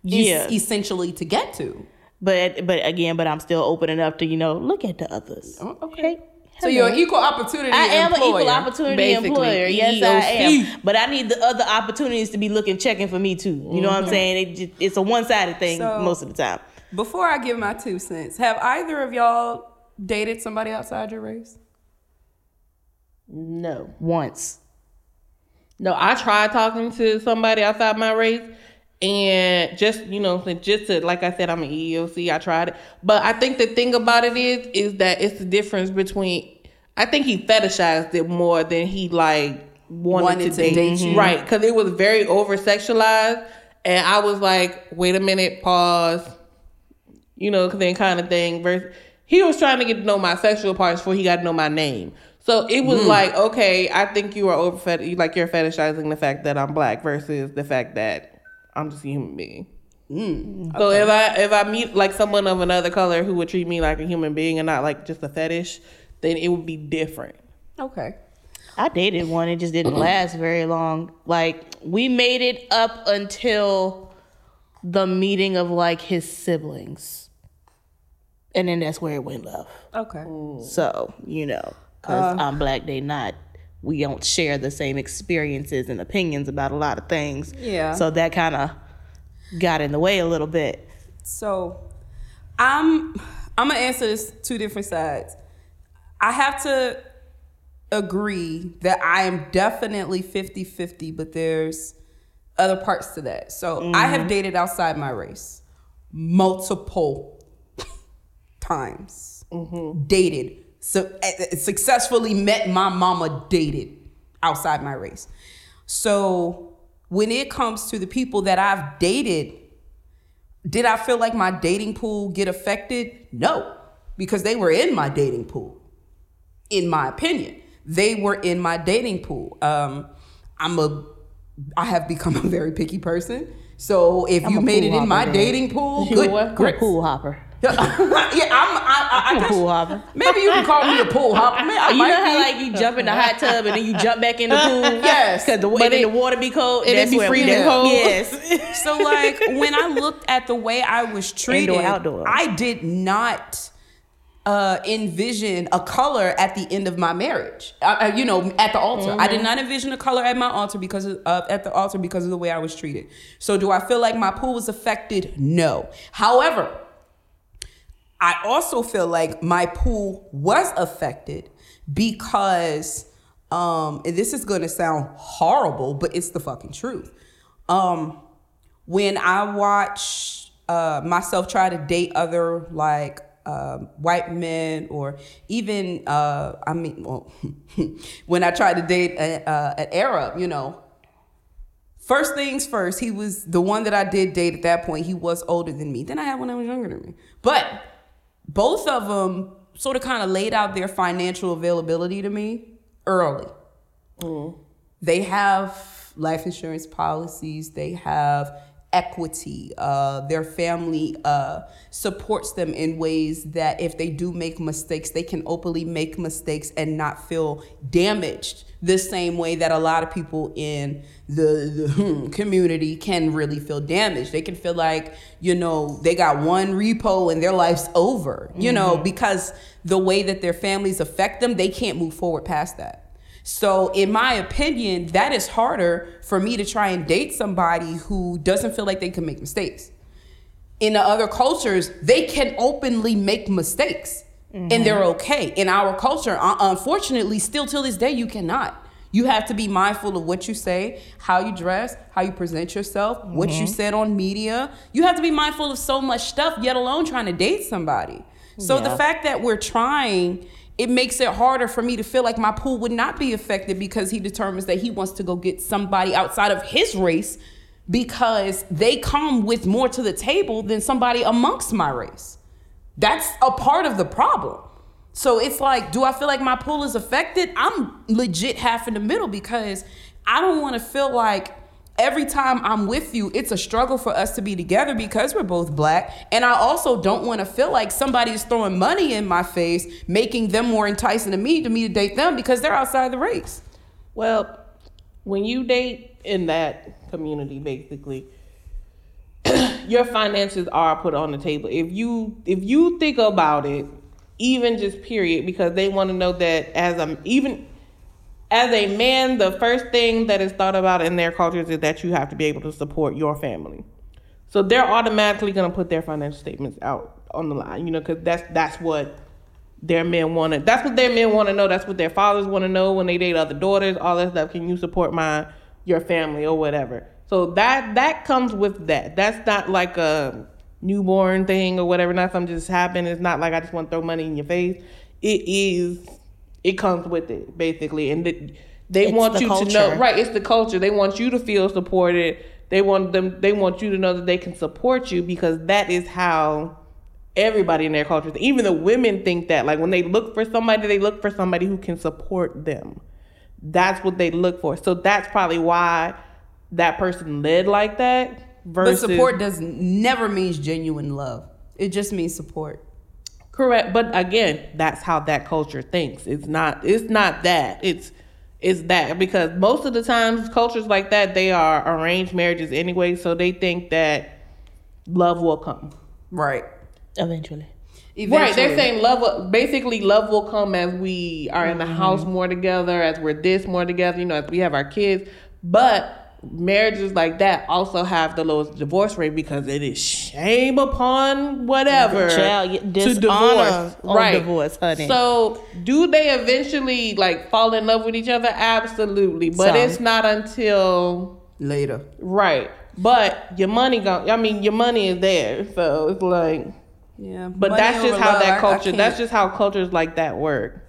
[0.02, 0.46] Yeah.
[0.46, 1.86] is essentially to get to.
[2.22, 5.58] But but again, but I'm still open enough to you know look at the others.
[5.60, 6.20] Oh, okay.
[6.60, 7.82] So you're an equal opportunity employer.
[7.82, 9.66] I am an equal opportunity Basically, employer.
[9.68, 10.02] Yes.
[10.02, 10.80] I am.
[10.84, 13.66] But I need the other opportunities to be looking checking for me too.
[13.72, 14.36] You know what I'm saying?
[14.48, 16.60] It just, it's a one sided thing So- most of the time.
[16.94, 19.68] Before I give my two cents, have either of y'all
[20.04, 21.58] dated somebody outside your race?
[23.28, 23.94] No.
[24.00, 24.58] Once.
[25.78, 28.42] No, I tried talking to somebody outside my race,
[29.00, 32.32] and just you know, just to like I said, I'm an EEOC.
[32.34, 35.44] I tried it, but I think the thing about it is, is that it's the
[35.46, 36.58] difference between.
[36.96, 40.98] I think he fetishized it more than he like wanted, Wanted to, to date, date
[41.00, 41.16] you.
[41.16, 41.40] right?
[41.40, 43.46] Because it was very over sexualized,
[43.86, 46.28] and I was like, wait a minute, pause.
[47.40, 48.62] You know, then kind of thing.
[48.62, 48.94] Versus,
[49.26, 51.52] he was trying to get to know my sexual parts before he got to know
[51.52, 52.12] my name.
[52.38, 53.08] So it was hmm.
[53.08, 56.72] like, okay, I think you are over fet- like you're fetishizing the fact that I'm
[56.72, 58.42] black versus the fact that
[58.74, 59.66] I'm just a human being.
[60.08, 60.70] Hmm.
[60.76, 63.80] So if I if I meet like someone of another color who would treat me
[63.80, 65.80] like a human being and not like just a fetish,
[66.20, 67.36] then it would be different.
[67.78, 68.16] Okay.
[68.76, 69.48] I dated one.
[69.48, 71.12] It just didn't last very long.
[71.26, 74.12] Like we made it up until
[74.82, 77.29] the meeting of like his siblings,
[78.54, 79.68] and then that's where it went left.
[79.94, 80.18] Okay.
[80.18, 80.64] Mm.
[80.64, 82.42] So you know, because uh.
[82.42, 83.34] I'm black, they not.
[83.82, 87.54] We don't share the same experiences and opinions about a lot of things.
[87.58, 87.94] Yeah.
[87.94, 88.70] So that kind of
[89.58, 90.86] got in the way a little bit.
[91.22, 91.80] So
[92.58, 93.14] I'm
[93.56, 95.36] I'm gonna answer this two different sides.
[96.20, 97.02] I have to
[97.92, 101.94] agree that I am definitely 50-50, but there's
[102.58, 103.50] other parts to that.
[103.50, 104.28] So I have mm-hmm.
[104.28, 105.62] dated outside my race
[106.12, 107.39] multiple
[108.70, 109.44] times.
[110.06, 110.64] Dated.
[110.80, 113.96] So uh, successfully met my mama dated
[114.42, 115.28] outside my race.
[115.86, 119.60] So when it comes to the people that I've dated
[120.68, 123.28] did I feel like my dating pool get affected?
[123.32, 123.76] No,
[124.16, 125.80] because they were in my dating pool.
[126.68, 129.56] In my opinion, they were in my dating pool.
[129.62, 130.08] Um,
[130.58, 131.04] I'm a,
[131.76, 133.52] I have become a very picky person.
[133.78, 136.48] So if I'm you made it in my hopper, dating pool, You good what?
[136.48, 137.42] I'm a pool hopper.
[137.62, 138.76] yeah, I'm.
[138.76, 140.02] I, I, I I'm a guess, pool hopper.
[140.14, 141.64] Maybe you can call me a pool hopper.
[141.66, 142.38] Man, I You might know how be.
[142.38, 144.80] like you jump in the hot tub and then you jump back in the pool?
[145.02, 145.44] Yes.
[145.44, 146.84] Because the, But then it- the water be cold.
[146.86, 147.88] and it That's be freezing cold.
[147.88, 148.30] Yes.
[148.84, 152.24] So like when I looked at the way I was treated, Indoor, outdoor.
[152.26, 153.70] I did not
[154.46, 157.74] uh, envision a color at the end of my marriage.
[157.82, 160.48] Uh, uh, you know, at the altar, I did not envision a color at my
[160.48, 163.08] altar because of, uh, at the altar because of the way I was treated.
[163.38, 165.34] So do I feel like my pool was affected?
[165.36, 165.90] No.
[166.12, 166.74] However,
[168.20, 171.50] I also feel like my pool was affected
[171.92, 173.06] because,
[173.50, 177.12] um, and this is going to sound horrible, but it's the fucking truth.
[177.68, 178.20] Um,
[178.84, 185.18] when I watch uh, myself try to date other like um white men or
[185.48, 187.32] even uh, I mean, well,
[188.26, 190.82] when I tried to date a, uh, an Arab, you know,
[192.10, 195.06] First things first, he was the one that I did date at that point.
[195.06, 196.02] He was older than me.
[196.02, 197.14] Then I had one that was younger than me.
[197.40, 197.84] But
[198.54, 202.74] both of them sort of kind of laid out their financial availability to me
[203.06, 203.46] early.
[204.20, 204.58] Mm.
[205.00, 208.60] They have life insurance policies, they have
[208.92, 209.72] equity.
[209.78, 215.22] Uh, their family uh, supports them in ways that if they do make mistakes, they
[215.22, 220.10] can openly make mistakes and not feel damaged the same way that a lot of
[220.10, 224.32] people in the, the community can really feel damaged.
[224.32, 228.72] They can feel like, you know, they got one repo and their life's over, you
[228.72, 229.52] know, because
[229.84, 233.09] the way that their families affect them, they can't move forward past that.
[233.42, 238.38] So, in my opinion, that is harder for me to try and date somebody who
[238.38, 239.90] doesn't feel like they can make mistakes.
[240.78, 245.10] In the other cultures, they can openly make mistakes and they're mm-hmm.
[245.10, 245.52] okay.
[245.56, 248.86] In our culture, uh, unfortunately, still till this day, you cannot.
[249.12, 252.74] You have to be mindful of what you say, how you dress, how you present
[252.74, 253.66] yourself, what you mm-hmm.
[253.66, 254.72] said on media.
[254.92, 258.24] You have to be mindful of so much stuff, yet alone trying to date somebody.
[258.58, 260.46] So the fact that we're trying,
[260.80, 263.78] it makes it harder for me to feel like my pool would not be affected
[263.78, 267.36] because he determines that he wants to go get somebody outside of his race
[267.90, 272.38] because they come with more to the table than somebody amongst my race.
[272.96, 274.62] That's a part of the problem.
[275.12, 277.50] So it's like, do I feel like my pool is affected?
[277.56, 279.84] I'm legit half in the middle because
[280.26, 281.54] I don't want to feel like
[282.00, 285.42] every time I'm with you, it's a struggle for us to be together because we're
[285.42, 286.26] both black.
[286.32, 289.86] And I also don't want to feel like somebody is throwing money in my face,
[290.08, 293.18] making them more enticing to me to me to date them because they're outside the
[293.18, 293.62] race.
[294.14, 294.58] Well,
[295.24, 298.26] when you date in that community, basically,
[299.86, 301.68] your finances are put on the table.
[301.70, 303.86] If you if you think about it,
[304.38, 307.66] even just period, because they want to know that as I'm even
[308.50, 312.02] as a man, the first thing that is thought about in their cultures is that
[312.02, 313.84] you have to be able to support your family.
[314.48, 318.00] So they're automatically going to put their financial statements out on the line, you know,
[318.00, 319.18] because that's that's what
[319.82, 320.58] their men want to.
[320.58, 321.68] That's what their men want to know.
[321.68, 323.96] That's what their fathers want to know when they date other daughters.
[323.96, 324.50] All that stuff.
[324.50, 325.46] Can you support my
[325.84, 327.06] your family or whatever?
[327.28, 329.14] So that that comes with that.
[329.14, 330.48] That's not like a
[330.82, 332.12] newborn thing or whatever.
[332.12, 333.06] Not something just happened.
[333.06, 334.82] It's not like I just want to throw money in your face.
[335.22, 336.19] It is.
[336.62, 338.52] It comes with it basically, and the,
[338.90, 339.96] they It's want the you to know.
[339.96, 340.18] Right.
[340.18, 340.78] It's the culture.
[340.78, 342.44] They want you to feel supported.
[342.70, 343.40] They want them.
[343.40, 346.76] They want you to know that they can support you because that is how
[347.36, 349.64] everybody in their culture, even the women think that.
[349.64, 353.00] Like when they look for somebody, they look for somebody who can support them.
[353.62, 354.76] That's what they look for.
[354.76, 356.14] So that's probably why
[356.72, 358.64] that person led like that.
[358.66, 361.48] But support does never means genuine love.
[361.76, 362.84] It just means support.
[363.60, 366.26] Correct, but again, that's how that culture thinks.
[366.26, 366.82] It's not.
[366.82, 367.78] It's not that.
[367.82, 368.10] It's
[368.58, 373.16] it's that because most of the times cultures like that they are arranged marriages anyway.
[373.16, 374.38] So they think that
[375.06, 375.90] love will come.
[376.30, 376.64] Right.
[377.18, 377.66] Eventually.
[378.16, 379.20] Right, they're saying love.
[379.20, 381.94] will- Basically, love will come as we are in the mm-hmm.
[381.94, 384.18] house more together, as we're this more together.
[384.18, 385.28] You know, as we have our kids.
[385.62, 391.66] But marriages like that also have the lowest divorce rate because it is shame upon
[391.66, 393.96] whatever Child, to divorce.
[394.02, 395.06] Right, divorce, honey.
[395.06, 398.48] So, do they eventually like fall in love with each other?
[398.52, 399.76] Absolutely, but Some.
[399.76, 402.00] it's not until later.
[402.18, 402.70] right.
[402.98, 404.26] But your money go.
[404.28, 406.66] I mean, your money is there, so it's like.
[407.16, 407.48] Yeah.
[407.48, 408.92] But that's just how love, that culture.
[408.92, 410.84] That's just how cultures like that work.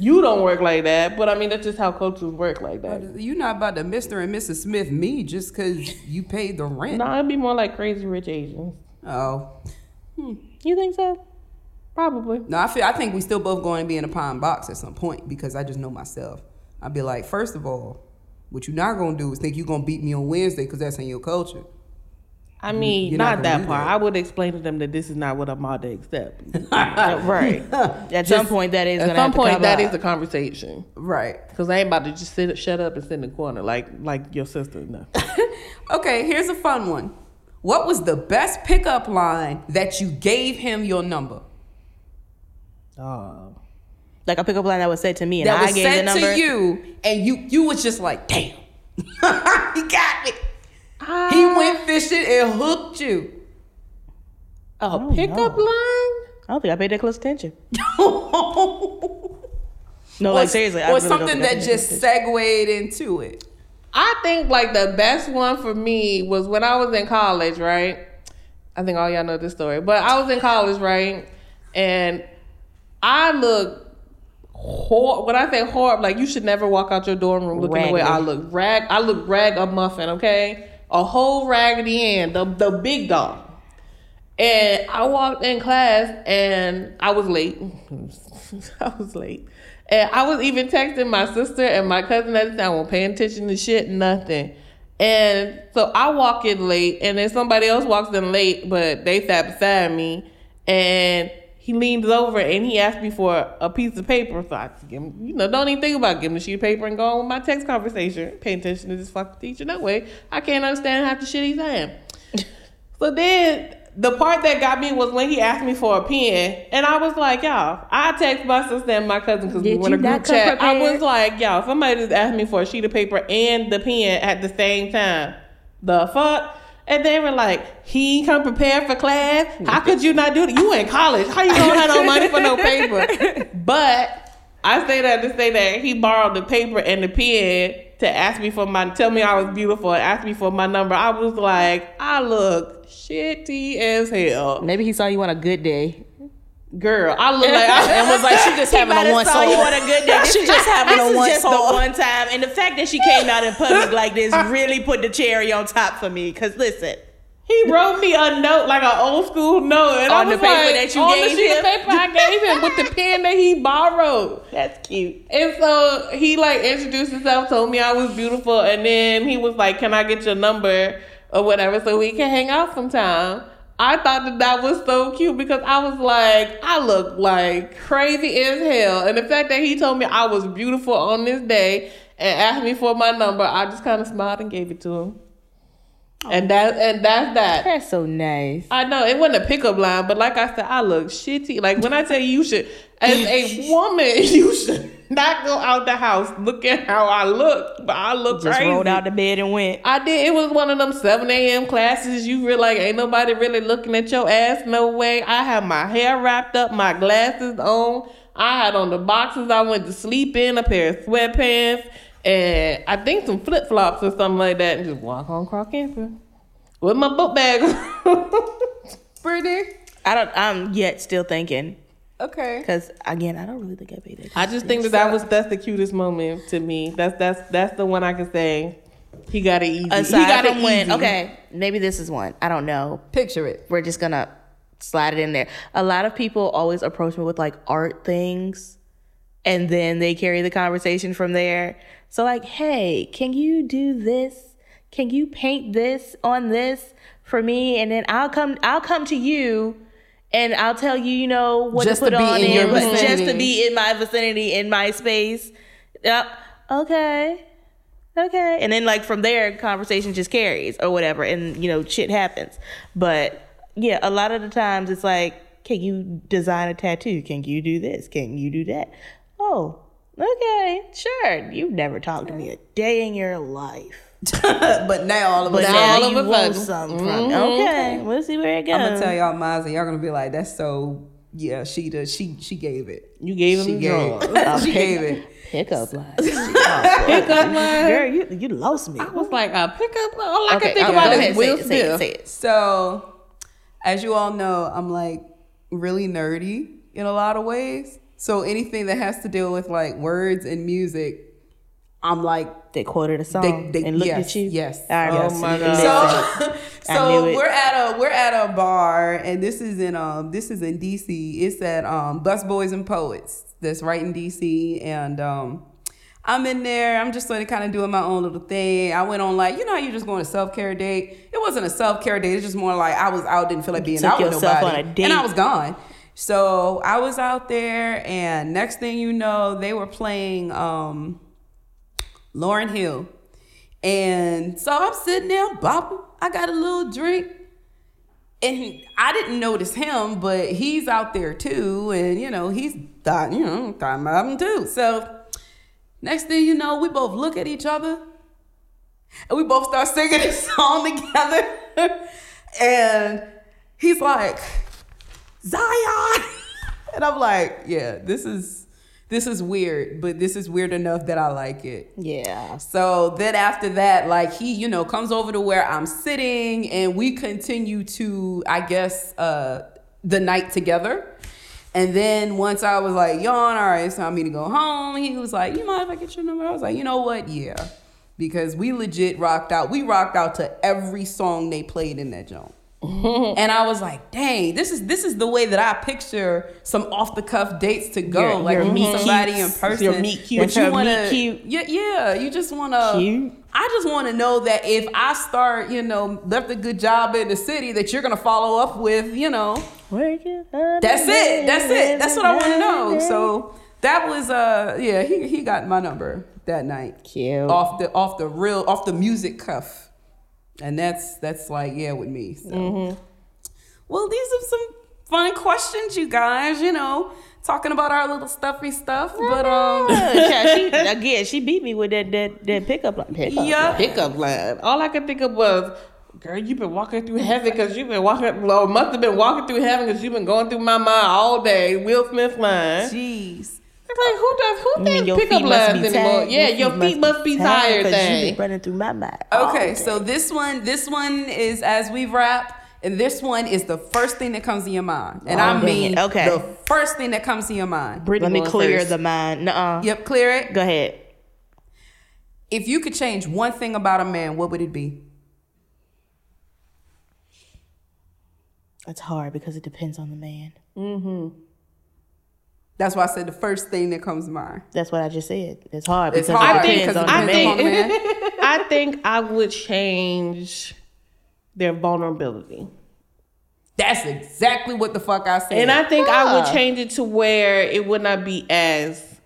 [0.00, 3.20] You don't work like that, but I mean that's just how cultures work like that.
[3.20, 4.22] You're not about to Mr.
[4.22, 4.62] and Mrs.
[4.62, 6.98] Smith me just because you paid the rent.
[6.98, 8.74] No, it'd be more like crazy rich Asians.
[9.04, 9.60] Oh.
[10.16, 10.34] Hmm.
[10.62, 11.26] You think so?
[11.94, 12.38] Probably.
[12.38, 14.70] No, I feel I think we still both going to be in a pine box
[14.70, 16.42] at some point because I just know myself.
[16.80, 18.08] I'd be like, first of all,
[18.50, 20.98] what you're not gonna do is think you're gonna beat me on Wednesday because that's
[20.98, 21.64] in your culture.
[22.60, 23.84] I mean, You're not not, that part.
[23.84, 23.88] that.
[23.88, 26.42] I would explain to them that this is not what I'm about to accept.
[26.72, 27.62] right.
[28.12, 29.86] At some point, that is At some point, that up.
[29.86, 30.84] is a conversation.
[30.96, 31.38] Right.
[31.56, 33.86] Cause I ain't about to just sit, shut up and sit in the corner like
[34.00, 34.80] like your sister.
[34.80, 35.06] No.
[35.90, 37.14] Okay, here's a fun one.
[37.62, 41.40] What was the best pickup line that you gave him your number?
[42.98, 43.54] Oh.
[44.26, 46.02] like a pickup line that was said to me, and that I was gave the
[46.02, 46.34] number.
[46.34, 48.56] to you, and you you was just like, damn,
[48.96, 50.32] he got me.
[51.30, 53.32] He went fishing and hooked you.
[54.80, 55.64] A pickup know.
[55.64, 56.28] line?
[56.48, 57.52] I don't think I paid that close attention.
[57.98, 59.38] or,
[60.20, 63.44] No, like seriously, I or really something I that just segued into it.
[63.94, 68.06] I think like the best one for me was when I was in college, right?
[68.76, 71.28] I think all y'all know this story, but I was in college, right?
[71.74, 72.24] And
[73.02, 73.86] I look
[74.52, 77.86] hor when I say horrible, like you should never walk out your dorm room looking
[77.86, 78.46] the way I look.
[78.50, 80.68] Rag I look rag a muffin, okay?
[80.90, 83.44] A whole raggedy end, the the big dog.
[84.38, 87.60] And I walked in class and I was late.
[88.80, 89.48] I was late.
[89.90, 93.12] And I was even texting my sister and my cousin at the time, weren't paying
[93.12, 94.54] attention to shit, nothing.
[95.00, 99.26] And so I walk in late, and then somebody else walks in late, but they
[99.26, 100.28] sat beside me,
[100.66, 101.30] and
[101.68, 104.42] he leans over and he asked me for a piece of paper.
[104.48, 106.86] So I give him, you know, don't even think about giving a sheet of paper
[106.86, 108.30] and going on with my text conversation.
[108.38, 109.66] Pay attention to this fucking teacher.
[109.66, 111.90] That way, I can't understand half the shit he's saying.
[113.00, 116.66] So then the part that got me was when he asked me for a pen,
[116.72, 119.80] and I was like, y'all, I text my sister and my cousin because we Did
[119.80, 120.60] went a group chat.
[120.60, 123.78] I was like, y'all, somebody just asked me for a sheet of paper and the
[123.78, 125.36] pen at the same time.
[125.80, 126.58] The fuck?
[126.88, 129.46] And they were like, he come prepared for class.
[129.66, 130.58] How could you not do that?
[130.58, 131.28] You in college.
[131.28, 133.48] How you don't have no money for no paper?
[133.68, 134.32] But
[134.64, 138.40] I say that to say that he borrowed the paper and the pen to ask
[138.40, 140.94] me for my, tell me I was beautiful and ask me for my number.
[140.94, 144.62] I was like, I look shitty as hell.
[144.62, 146.04] Maybe he saw you on a good day.
[146.78, 149.52] Girl, I look like I And was like, she just having a one saw you
[149.52, 149.60] soul.
[149.62, 150.22] on a good day.
[150.30, 151.68] She just having this a is one just soul.
[151.68, 154.80] the one time, and the fact that she came out in public like this really
[154.80, 156.30] put the cherry on top for me.
[156.32, 156.96] Cause listen,
[157.44, 160.44] He wrote me a note, like an old school note, and I On the paper
[160.46, 161.58] like, that you on gave the sheet him?
[161.58, 164.42] of paper I gave him with the pen that he borrowed.
[164.52, 165.24] that's cute.
[165.30, 169.54] And so he like introduced himself, told me I was beautiful, and then he was
[169.56, 171.00] like, "Can I get your number
[171.30, 173.42] or whatever so we can hang out sometime?"
[173.80, 178.40] I thought that that was so cute because I was like, I look like crazy
[178.40, 181.92] as hell, and the fact that he told me I was beautiful on this day
[182.18, 184.98] and asked me for my number, I just kind of smiled and gave it to
[184.98, 185.20] him.
[186.24, 186.30] Oh.
[186.30, 187.64] And that and that's that.
[187.64, 188.66] That's so nice.
[188.72, 191.60] I know it wasn't a pickup line, but like I said, I look shitty.
[191.60, 192.66] Like when I tell you, you should,
[193.00, 197.86] as a woman, you should not go out the house looking how I look.
[197.86, 198.68] But I look Just crazy.
[198.68, 199.80] rolled out the bed and went.
[199.84, 200.26] I did.
[200.26, 201.66] It was one of them 7 a.m.
[201.66, 202.26] classes.
[202.26, 204.62] You feel like ain't nobody really looking at your ass.
[204.66, 205.22] No way.
[205.22, 208.10] I had my hair wrapped up, my glasses on.
[208.34, 211.88] I had on the boxes I went to sleep in, a pair of sweatpants,
[212.24, 215.68] and I think some flip flops or something like that, and just walk on cross
[215.70, 216.10] campus
[216.80, 217.60] with my book bag.
[219.22, 219.72] Pretty.
[220.04, 220.30] I don't.
[220.34, 221.76] I'm yet still thinking
[222.20, 222.58] Okay.
[222.60, 224.32] because again, I don't really think I paid attention.
[224.36, 226.90] I just think that that was that's the cutest moment to me.
[226.90, 228.78] That's that's that's the one I can say.
[229.30, 229.88] He got it easy.
[229.90, 230.92] Aside he got from it when, easy.
[230.96, 232.34] okay, maybe this is one.
[232.40, 233.00] I don't know.
[233.12, 233.66] Picture it.
[233.68, 234.28] We're just gonna
[234.80, 235.48] slide it in there.
[235.74, 238.78] A lot of people always approach me with like art things,
[239.44, 241.78] and then they carry the conversation from there.
[242.08, 244.54] So like, hey, can you do this?
[244.90, 247.78] Can you paint this on this for me?
[247.78, 248.56] And then I'll come.
[248.62, 249.76] I'll come to you.
[250.30, 252.54] And I'll tell you, you know, what Just to put to be on in it,
[252.54, 255.50] your but just to be in my vicinity, in my space.
[256.04, 256.26] Yep.
[256.70, 257.46] Okay.
[258.16, 258.58] Okay.
[258.60, 262.58] And then like from there, conversation just carries or whatever, and you know, shit happens.
[262.96, 263.40] But
[263.74, 267.22] yeah, a lot of the times it's like, can you design a tattoo?
[267.22, 268.08] Can you do this?
[268.08, 268.92] Can you do that?
[269.38, 269.80] Oh,
[270.18, 271.50] okay, sure.
[271.52, 273.94] You've never talked to me a day in your life.
[274.42, 276.66] but now all of a But sudden, all of you a want sudden.
[276.66, 277.12] something from me.
[277.34, 277.60] Mm-hmm.
[277.62, 278.74] Okay, we'll see where it goes.
[278.74, 282.12] I'm gonna tell y'all mine, and y'all gonna be like, "That's so." Yeah, she does.
[282.12, 283.14] She she gave it.
[283.20, 284.20] You gave him She the gave.
[284.32, 284.62] drawers.
[284.64, 285.28] she gave it.
[285.50, 286.14] Pickup line.
[286.18, 287.86] Pickup line.
[287.86, 288.98] Girl, you, you lost me.
[289.00, 290.18] I was like a pickup.
[290.18, 290.28] line?
[290.28, 291.98] All I Okay, can think okay, about is ahead, Will say it, say it, Smith.
[292.00, 292.28] say it.
[292.28, 293.14] So,
[293.84, 295.22] as you all know, I'm like
[295.70, 297.98] really nerdy in a lot of ways.
[298.20, 301.24] So anything that has to deal with like words and music,
[302.02, 304.50] I'm like They quoted a song They- they- and looked yes, at you.
[304.50, 304.80] yes.
[304.90, 305.58] All right, Oh listen, my.
[305.58, 305.76] God.
[306.36, 310.50] so so we're at a we're at a bar and this is in um this
[310.50, 311.42] is in DC.
[311.42, 315.64] It's at um Busboys and Poets that's right in DC and um
[316.24, 317.00] I'm in there.
[317.00, 318.92] I'm just sort of kind of doing my own little thing.
[318.92, 321.16] I went on like you know how you just going to self care date.
[321.32, 322.34] It wasn't a self care date.
[322.34, 324.74] It's just more like I was out, didn't feel like being out with nobody, on
[324.76, 325.04] a date.
[325.04, 325.74] and I was gone.
[326.20, 331.20] So I was out there, and next thing you know, they were playing um
[332.34, 333.08] Lauryn Hill.
[333.84, 336.02] And so I'm sitting there bopping.
[336.20, 337.28] I got a little drink.
[338.42, 341.92] And I didn't notice him, but he's out there too.
[341.92, 344.66] And, you know, he's thought, you know, thought about him too.
[344.66, 345.20] So
[346.02, 347.96] next thing you know, we both look at each other
[349.30, 351.58] and we both start singing this song together.
[352.60, 353.22] and
[353.76, 354.40] he's like,
[355.44, 356.24] Zion.
[356.94, 358.66] And I'm like, yeah, this is
[359.08, 361.92] this is weird, but this is weird enough that I like it.
[361.96, 362.58] Yeah.
[362.58, 366.94] So then after that, like he, you know, comes over to where I'm sitting and
[366.94, 369.70] we continue to, I guess, uh,
[370.04, 371.06] the night together.
[371.74, 374.44] And then once I was like, yawn, all right, it's time for me to go
[374.44, 374.96] home.
[374.96, 376.44] He was like, you mind if I get your number?
[376.44, 377.28] I was like, you know what?
[377.28, 377.68] Yeah.
[378.18, 379.70] Because we legit rocked out.
[379.70, 382.52] We rocked out to every song they played in that joint.
[382.82, 386.84] and I was like, dang, this is this is the way that I picture some
[386.92, 388.20] off the cuff dates to go.
[388.20, 389.84] Your- like your you meet somebody in person.
[389.84, 390.42] Your meet cute.
[390.42, 391.40] But you Your want meet to, cute.
[391.44, 392.94] yeah, yeah, you just want to.
[392.98, 393.32] Cute.
[393.52, 397.16] I just want to know that if I start, you know, left a good job
[397.16, 399.60] in the city, that you're gonna follow up with, you know,
[400.82, 402.98] that's it, that's it, that's what I want to know.
[403.00, 407.50] So that was, uh, yeah, he he got my number that night Cute.
[407.50, 409.87] off the off the real off the music cuff,
[410.62, 412.34] and that's that's like yeah with me.
[412.34, 412.50] So.
[412.50, 413.02] Mm-hmm.
[413.88, 414.66] Well, these are some
[415.06, 416.60] fun questions, you guys.
[416.60, 419.88] You know, talking about our little stuffy stuff, but um.
[419.90, 423.14] yeah, she, again, she beat me with that that, that pickup line.
[423.14, 423.76] Pickup Yeah.
[423.76, 424.58] Pickup line.
[424.62, 425.78] All I could think of was,
[426.20, 429.46] girl, you've been walking through heaven because you've been walking, well, must have been walking
[429.46, 431.76] through heaven because you've been going through my mind all day.
[431.76, 432.90] Will Smith line.
[432.90, 433.57] Jeez.
[433.90, 436.12] It's like, who does, who thinks your pickup feet must lines be anymore?
[436.20, 436.30] tired.
[436.30, 438.36] Yeah, your feet must be tired, because you thing.
[438.36, 439.24] running through my mind.
[439.32, 443.78] Okay, so this one, this one is as we wrap, and this one is the
[443.78, 445.98] first thing that comes to your mind, and Oh, I mean.
[445.98, 446.28] Okay.
[446.28, 448.04] the first thing that comes to your mind.
[448.04, 448.90] Brittany let me clear first.
[448.90, 449.46] the mind.
[449.46, 449.80] Nuh-uh.
[449.82, 450.52] Yep, clear it.
[450.52, 451.00] Go ahead.
[452.50, 455.02] If you could change one thing about a man, what would it be?
[458.86, 460.52] It's hard because it depends on the man.
[460.76, 461.28] Mm-hmm.
[462.78, 464.62] That's why I said the first thing that comes to mind.
[464.72, 465.68] That's what I just said.
[465.72, 468.30] It's hard It's because hard it depends because on I depends on the think, man.
[468.42, 470.74] I think I would change
[471.56, 472.68] their vulnerability.
[473.76, 475.52] That's exactly what the fuck I said.
[475.52, 476.52] And I think I would ah.
[476.52, 479.20] change it to where it would not be as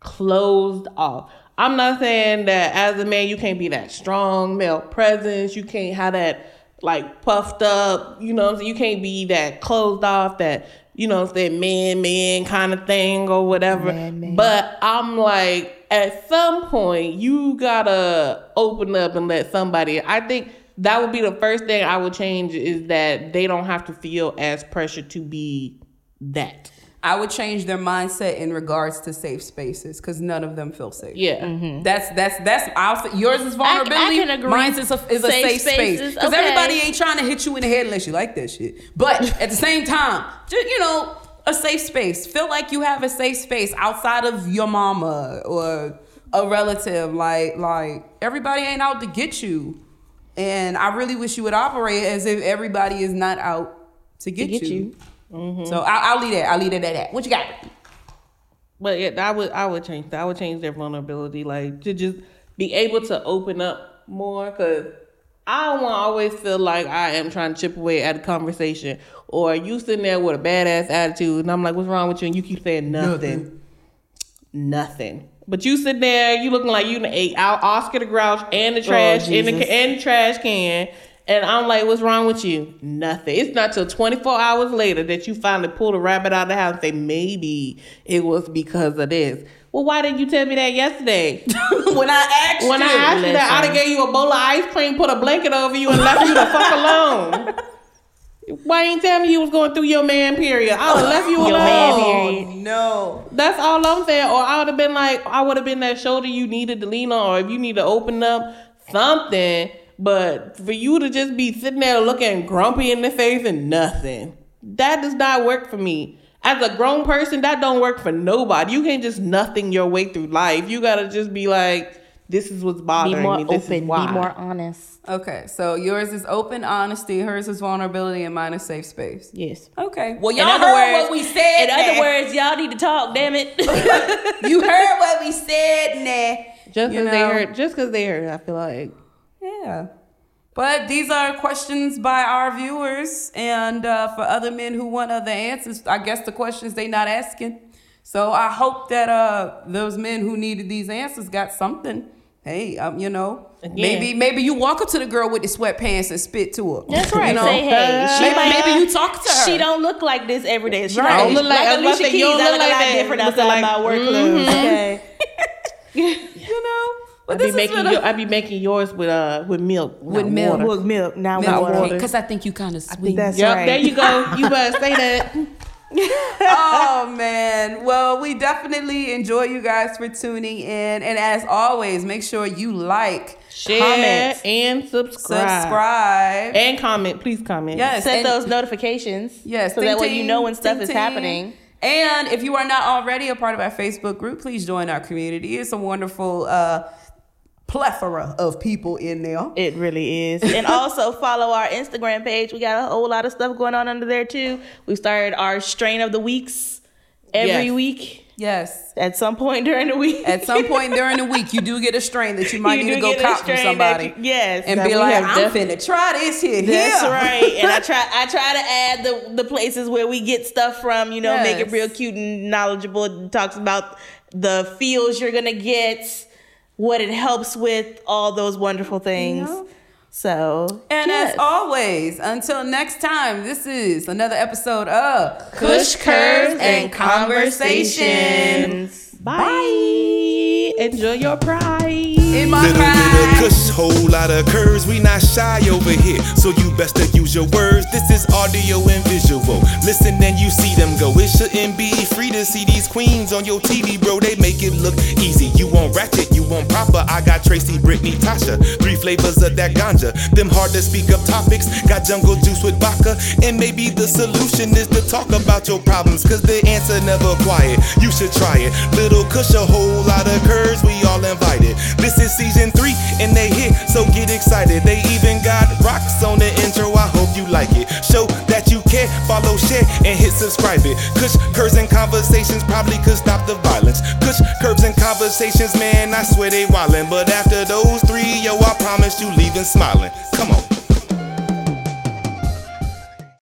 [0.00, 1.30] closed off.
[1.58, 5.54] I'm not saying that as a man you can't be that strong male presence.
[5.54, 6.46] You can't have that
[6.82, 8.20] like puffed up.
[8.20, 8.68] You know, what I'm saying?
[8.68, 10.38] you can't be that closed off.
[10.38, 13.92] That you know, that man man kind of thing or whatever.
[14.36, 20.00] But I'm like, at some point you gotta open up and let somebody.
[20.02, 23.66] I think that would be the first thing I would change is that they don't
[23.66, 25.80] have to feel as pressured to be
[26.20, 26.71] that.
[27.04, 30.92] I would change their mindset in regards to safe spaces because none of them feel
[30.92, 31.16] safe.
[31.16, 31.44] Yeah.
[31.44, 31.82] Mm-hmm.
[31.82, 34.20] That's that's that's I'll say yours is vulnerability.
[34.20, 34.50] I can agree.
[34.50, 36.36] Mine's is a, is a Safe safe, space because okay.
[36.36, 38.96] everybody ain't trying to hit you in the head unless you like that shit.
[38.96, 42.24] But at the same time, just you know, a safe space.
[42.24, 45.98] Feel like you have a safe space outside of your mama or
[46.32, 47.12] a relative.
[47.12, 49.80] Like like everybody ain't out to get you,
[50.36, 53.76] and I really wish you would operate as if everybody is not out
[54.20, 54.68] to get, get you.
[54.68, 54.96] you.
[55.32, 55.64] Mm-hmm.
[55.64, 56.50] So I'll, I'll leave that.
[56.50, 57.12] I'll leave it at that.
[57.12, 57.46] What you got?
[58.80, 60.20] But yeah, I would I would change that.
[60.20, 62.18] I would change their vulnerability, like to just
[62.58, 64.50] be able to open up more.
[64.50, 64.86] Cause
[65.46, 68.18] I don't want to always feel like I am trying to chip away at a
[68.18, 72.22] conversation, or you sitting there with a badass attitude, and I'm like, "What's wrong with
[72.22, 73.60] you?" And you keep saying nothing,
[74.52, 75.28] nothing.
[75.48, 78.80] But you sit there, you looking like you ate out Oscar the Grouch and the
[78.80, 80.88] oh, trash in the and the trash can.
[81.28, 82.74] And I'm like, what's wrong with you?
[82.82, 83.36] Nothing.
[83.36, 86.56] It's not till 24 hours later that you finally pull the rabbit out of the
[86.56, 89.48] house and say, maybe it was because of this.
[89.70, 91.44] Well, why didn't you tell me that yesterday?
[91.94, 94.26] when I asked when you, I asked you that, I'd have gave you a bowl
[94.26, 97.54] of ice cream, put a blanket over you, and left you the fuck alone.
[98.64, 100.76] Why ain't you tell me you was going through your man period?
[100.76, 101.64] I would have left you Your alone.
[101.64, 102.48] man period.
[102.48, 103.28] Oh, no.
[103.32, 104.28] That's all I'm saying.
[104.28, 106.86] Or I would have been like, I would have been that shoulder you needed to
[106.86, 108.52] lean on, or if you need to open up
[108.90, 109.70] something.
[109.98, 114.36] But for you to just be sitting there looking grumpy in the face and nothing,
[114.62, 116.18] that does not work for me.
[116.44, 118.72] As a grown person, that don't work for nobody.
[118.72, 120.68] You can't just nothing your way through life.
[120.68, 123.44] You gotta just be like, this is what's Be bothering more me.
[123.44, 123.82] This open.
[123.82, 124.06] is why.
[124.06, 125.00] Be more honest.
[125.06, 129.30] Okay, so yours is open honesty, hers is vulnerability, and mine is safe space.
[129.32, 129.68] Yes.
[129.76, 130.16] Okay.
[130.20, 131.64] Well, y'all other heard words- what we said.
[131.64, 133.14] In other words, y'all need to talk.
[133.14, 133.54] Damn it.
[134.48, 135.94] you heard what we said.
[135.96, 136.44] Nah.
[136.72, 138.92] Just because they heard, just because they heard, I feel like
[139.42, 139.86] Yeah.
[140.54, 145.30] But these are questions by our viewers, and uh, for other men who want other
[145.30, 147.58] answers, I guess the questions they not asking.
[148.02, 152.06] So I hope that uh, those men who needed these answers got something.
[152.44, 153.76] Hey, um, you know, Again.
[153.76, 156.82] maybe maybe you walk up to the girl with the sweatpants and spit to her.
[156.88, 157.28] That's right.
[157.28, 157.44] You know?
[157.44, 158.16] Say hey.
[158.18, 159.44] She maybe, might, maybe you talk to her.
[159.46, 160.88] She don't look like this every day.
[160.88, 161.08] She Right.
[161.18, 162.24] don't Don't look like, I was about Alicia Keys.
[162.24, 162.92] I look look like a lot that.
[162.94, 164.48] different Looking outside like- my work clothes.
[164.48, 165.02] Okay.
[165.94, 167.11] you know.
[167.38, 169.98] But I be making been a- your, I be making yours with uh with milk,
[170.00, 170.52] With not milk.
[170.60, 170.64] water.
[170.66, 171.94] Milk, milk, not milk water.
[171.94, 173.16] because I think you kind of sweet.
[173.16, 173.66] that's Yep, right.
[173.66, 174.34] there you go.
[174.36, 175.36] You better say that.
[176.40, 177.84] oh man.
[177.84, 181.02] Well, we definitely enjoy you guys for tuning in.
[181.02, 185.50] And as always, make sure you like, Share comment, and subscribe.
[185.62, 186.56] subscribe.
[186.56, 187.20] and comment.
[187.20, 187.78] Please comment.
[187.78, 189.32] Yes, Set and- those notifications.
[189.44, 191.52] Yes, So ting, that way you know when stuff ting, is happening.
[191.82, 195.00] And if you are not already a part of our Facebook group, please join our
[195.00, 195.58] community.
[195.58, 196.84] It's a wonderful uh,
[197.72, 199.50] plethora of people in there.
[199.56, 200.42] It really is.
[200.42, 202.52] and also follow our Instagram page.
[202.52, 204.60] We got a whole lot of stuff going on under there too.
[204.84, 206.82] We started our strain of the weeks
[207.32, 207.72] every Yes.
[207.72, 208.18] week.
[208.36, 208.92] Yes.
[208.96, 210.26] At some point during the week.
[210.28, 212.84] At some point during the week, you do get a strain that you might You
[212.84, 214.06] need to go cop from somebody.
[214.08, 214.64] you- yes.
[214.66, 216.60] And be like, I'm def- finna try this here.
[216.62, 217.54] That's here." right.
[217.58, 221.10] And I try I try to add the the places where we get stuff from,
[221.12, 223.04] you know, make it real cute and knowledgeable.
[223.04, 223.96] It talks about
[224.30, 226.26] the feels you're gonna get,
[226.76, 229.48] what it helps with, all those wonderful things.
[229.48, 229.62] Yeah.
[230.14, 231.32] So And yes.
[231.32, 239.11] as always, until next time, this is another episode of Kush Curves and Conversations.
[239.24, 240.72] Bye.
[240.78, 241.92] Enjoy your pride.
[241.92, 243.36] In my Little bit of pride.
[243.38, 244.86] kush, whole lot of curves.
[244.86, 247.86] We not shy over here, so you best to use your words.
[247.92, 249.60] This is audio and visual.
[249.84, 251.12] Listen and you see them go.
[251.20, 254.18] It shouldn't be free to see these queens on your TV, bro.
[254.18, 255.52] They make it look easy.
[255.60, 257.04] You want ratchet, you want proper.
[257.06, 258.56] I got Tracy, Brittany, Tasha.
[258.80, 260.10] Three flavors of that ganja.
[260.34, 261.68] Them hard to speak up topics.
[261.86, 263.14] Got jungle juice with vodka.
[263.44, 267.78] And maybe the solution is to talk about your problems, cause the answer never quiet.
[268.00, 268.72] You should try it.
[268.96, 270.80] Little kush, a whole lot of curves.
[270.80, 271.76] We all invited.
[272.00, 274.82] This is season three, and they hit, so get excited.
[274.82, 276.92] They even got rocks on the intro.
[276.96, 277.88] I hope you like it.
[278.04, 280.96] Show that you care, follow, share, and hit subscribe it.
[281.20, 284.00] Kush, curves, and conversations probably could stop the violence.
[284.24, 287.10] Kush, curves, and conversations, man, I swear they wildin'.
[287.10, 290.10] But after those three, yo, I promise you leaving smiling.
[290.34, 290.81] Come on.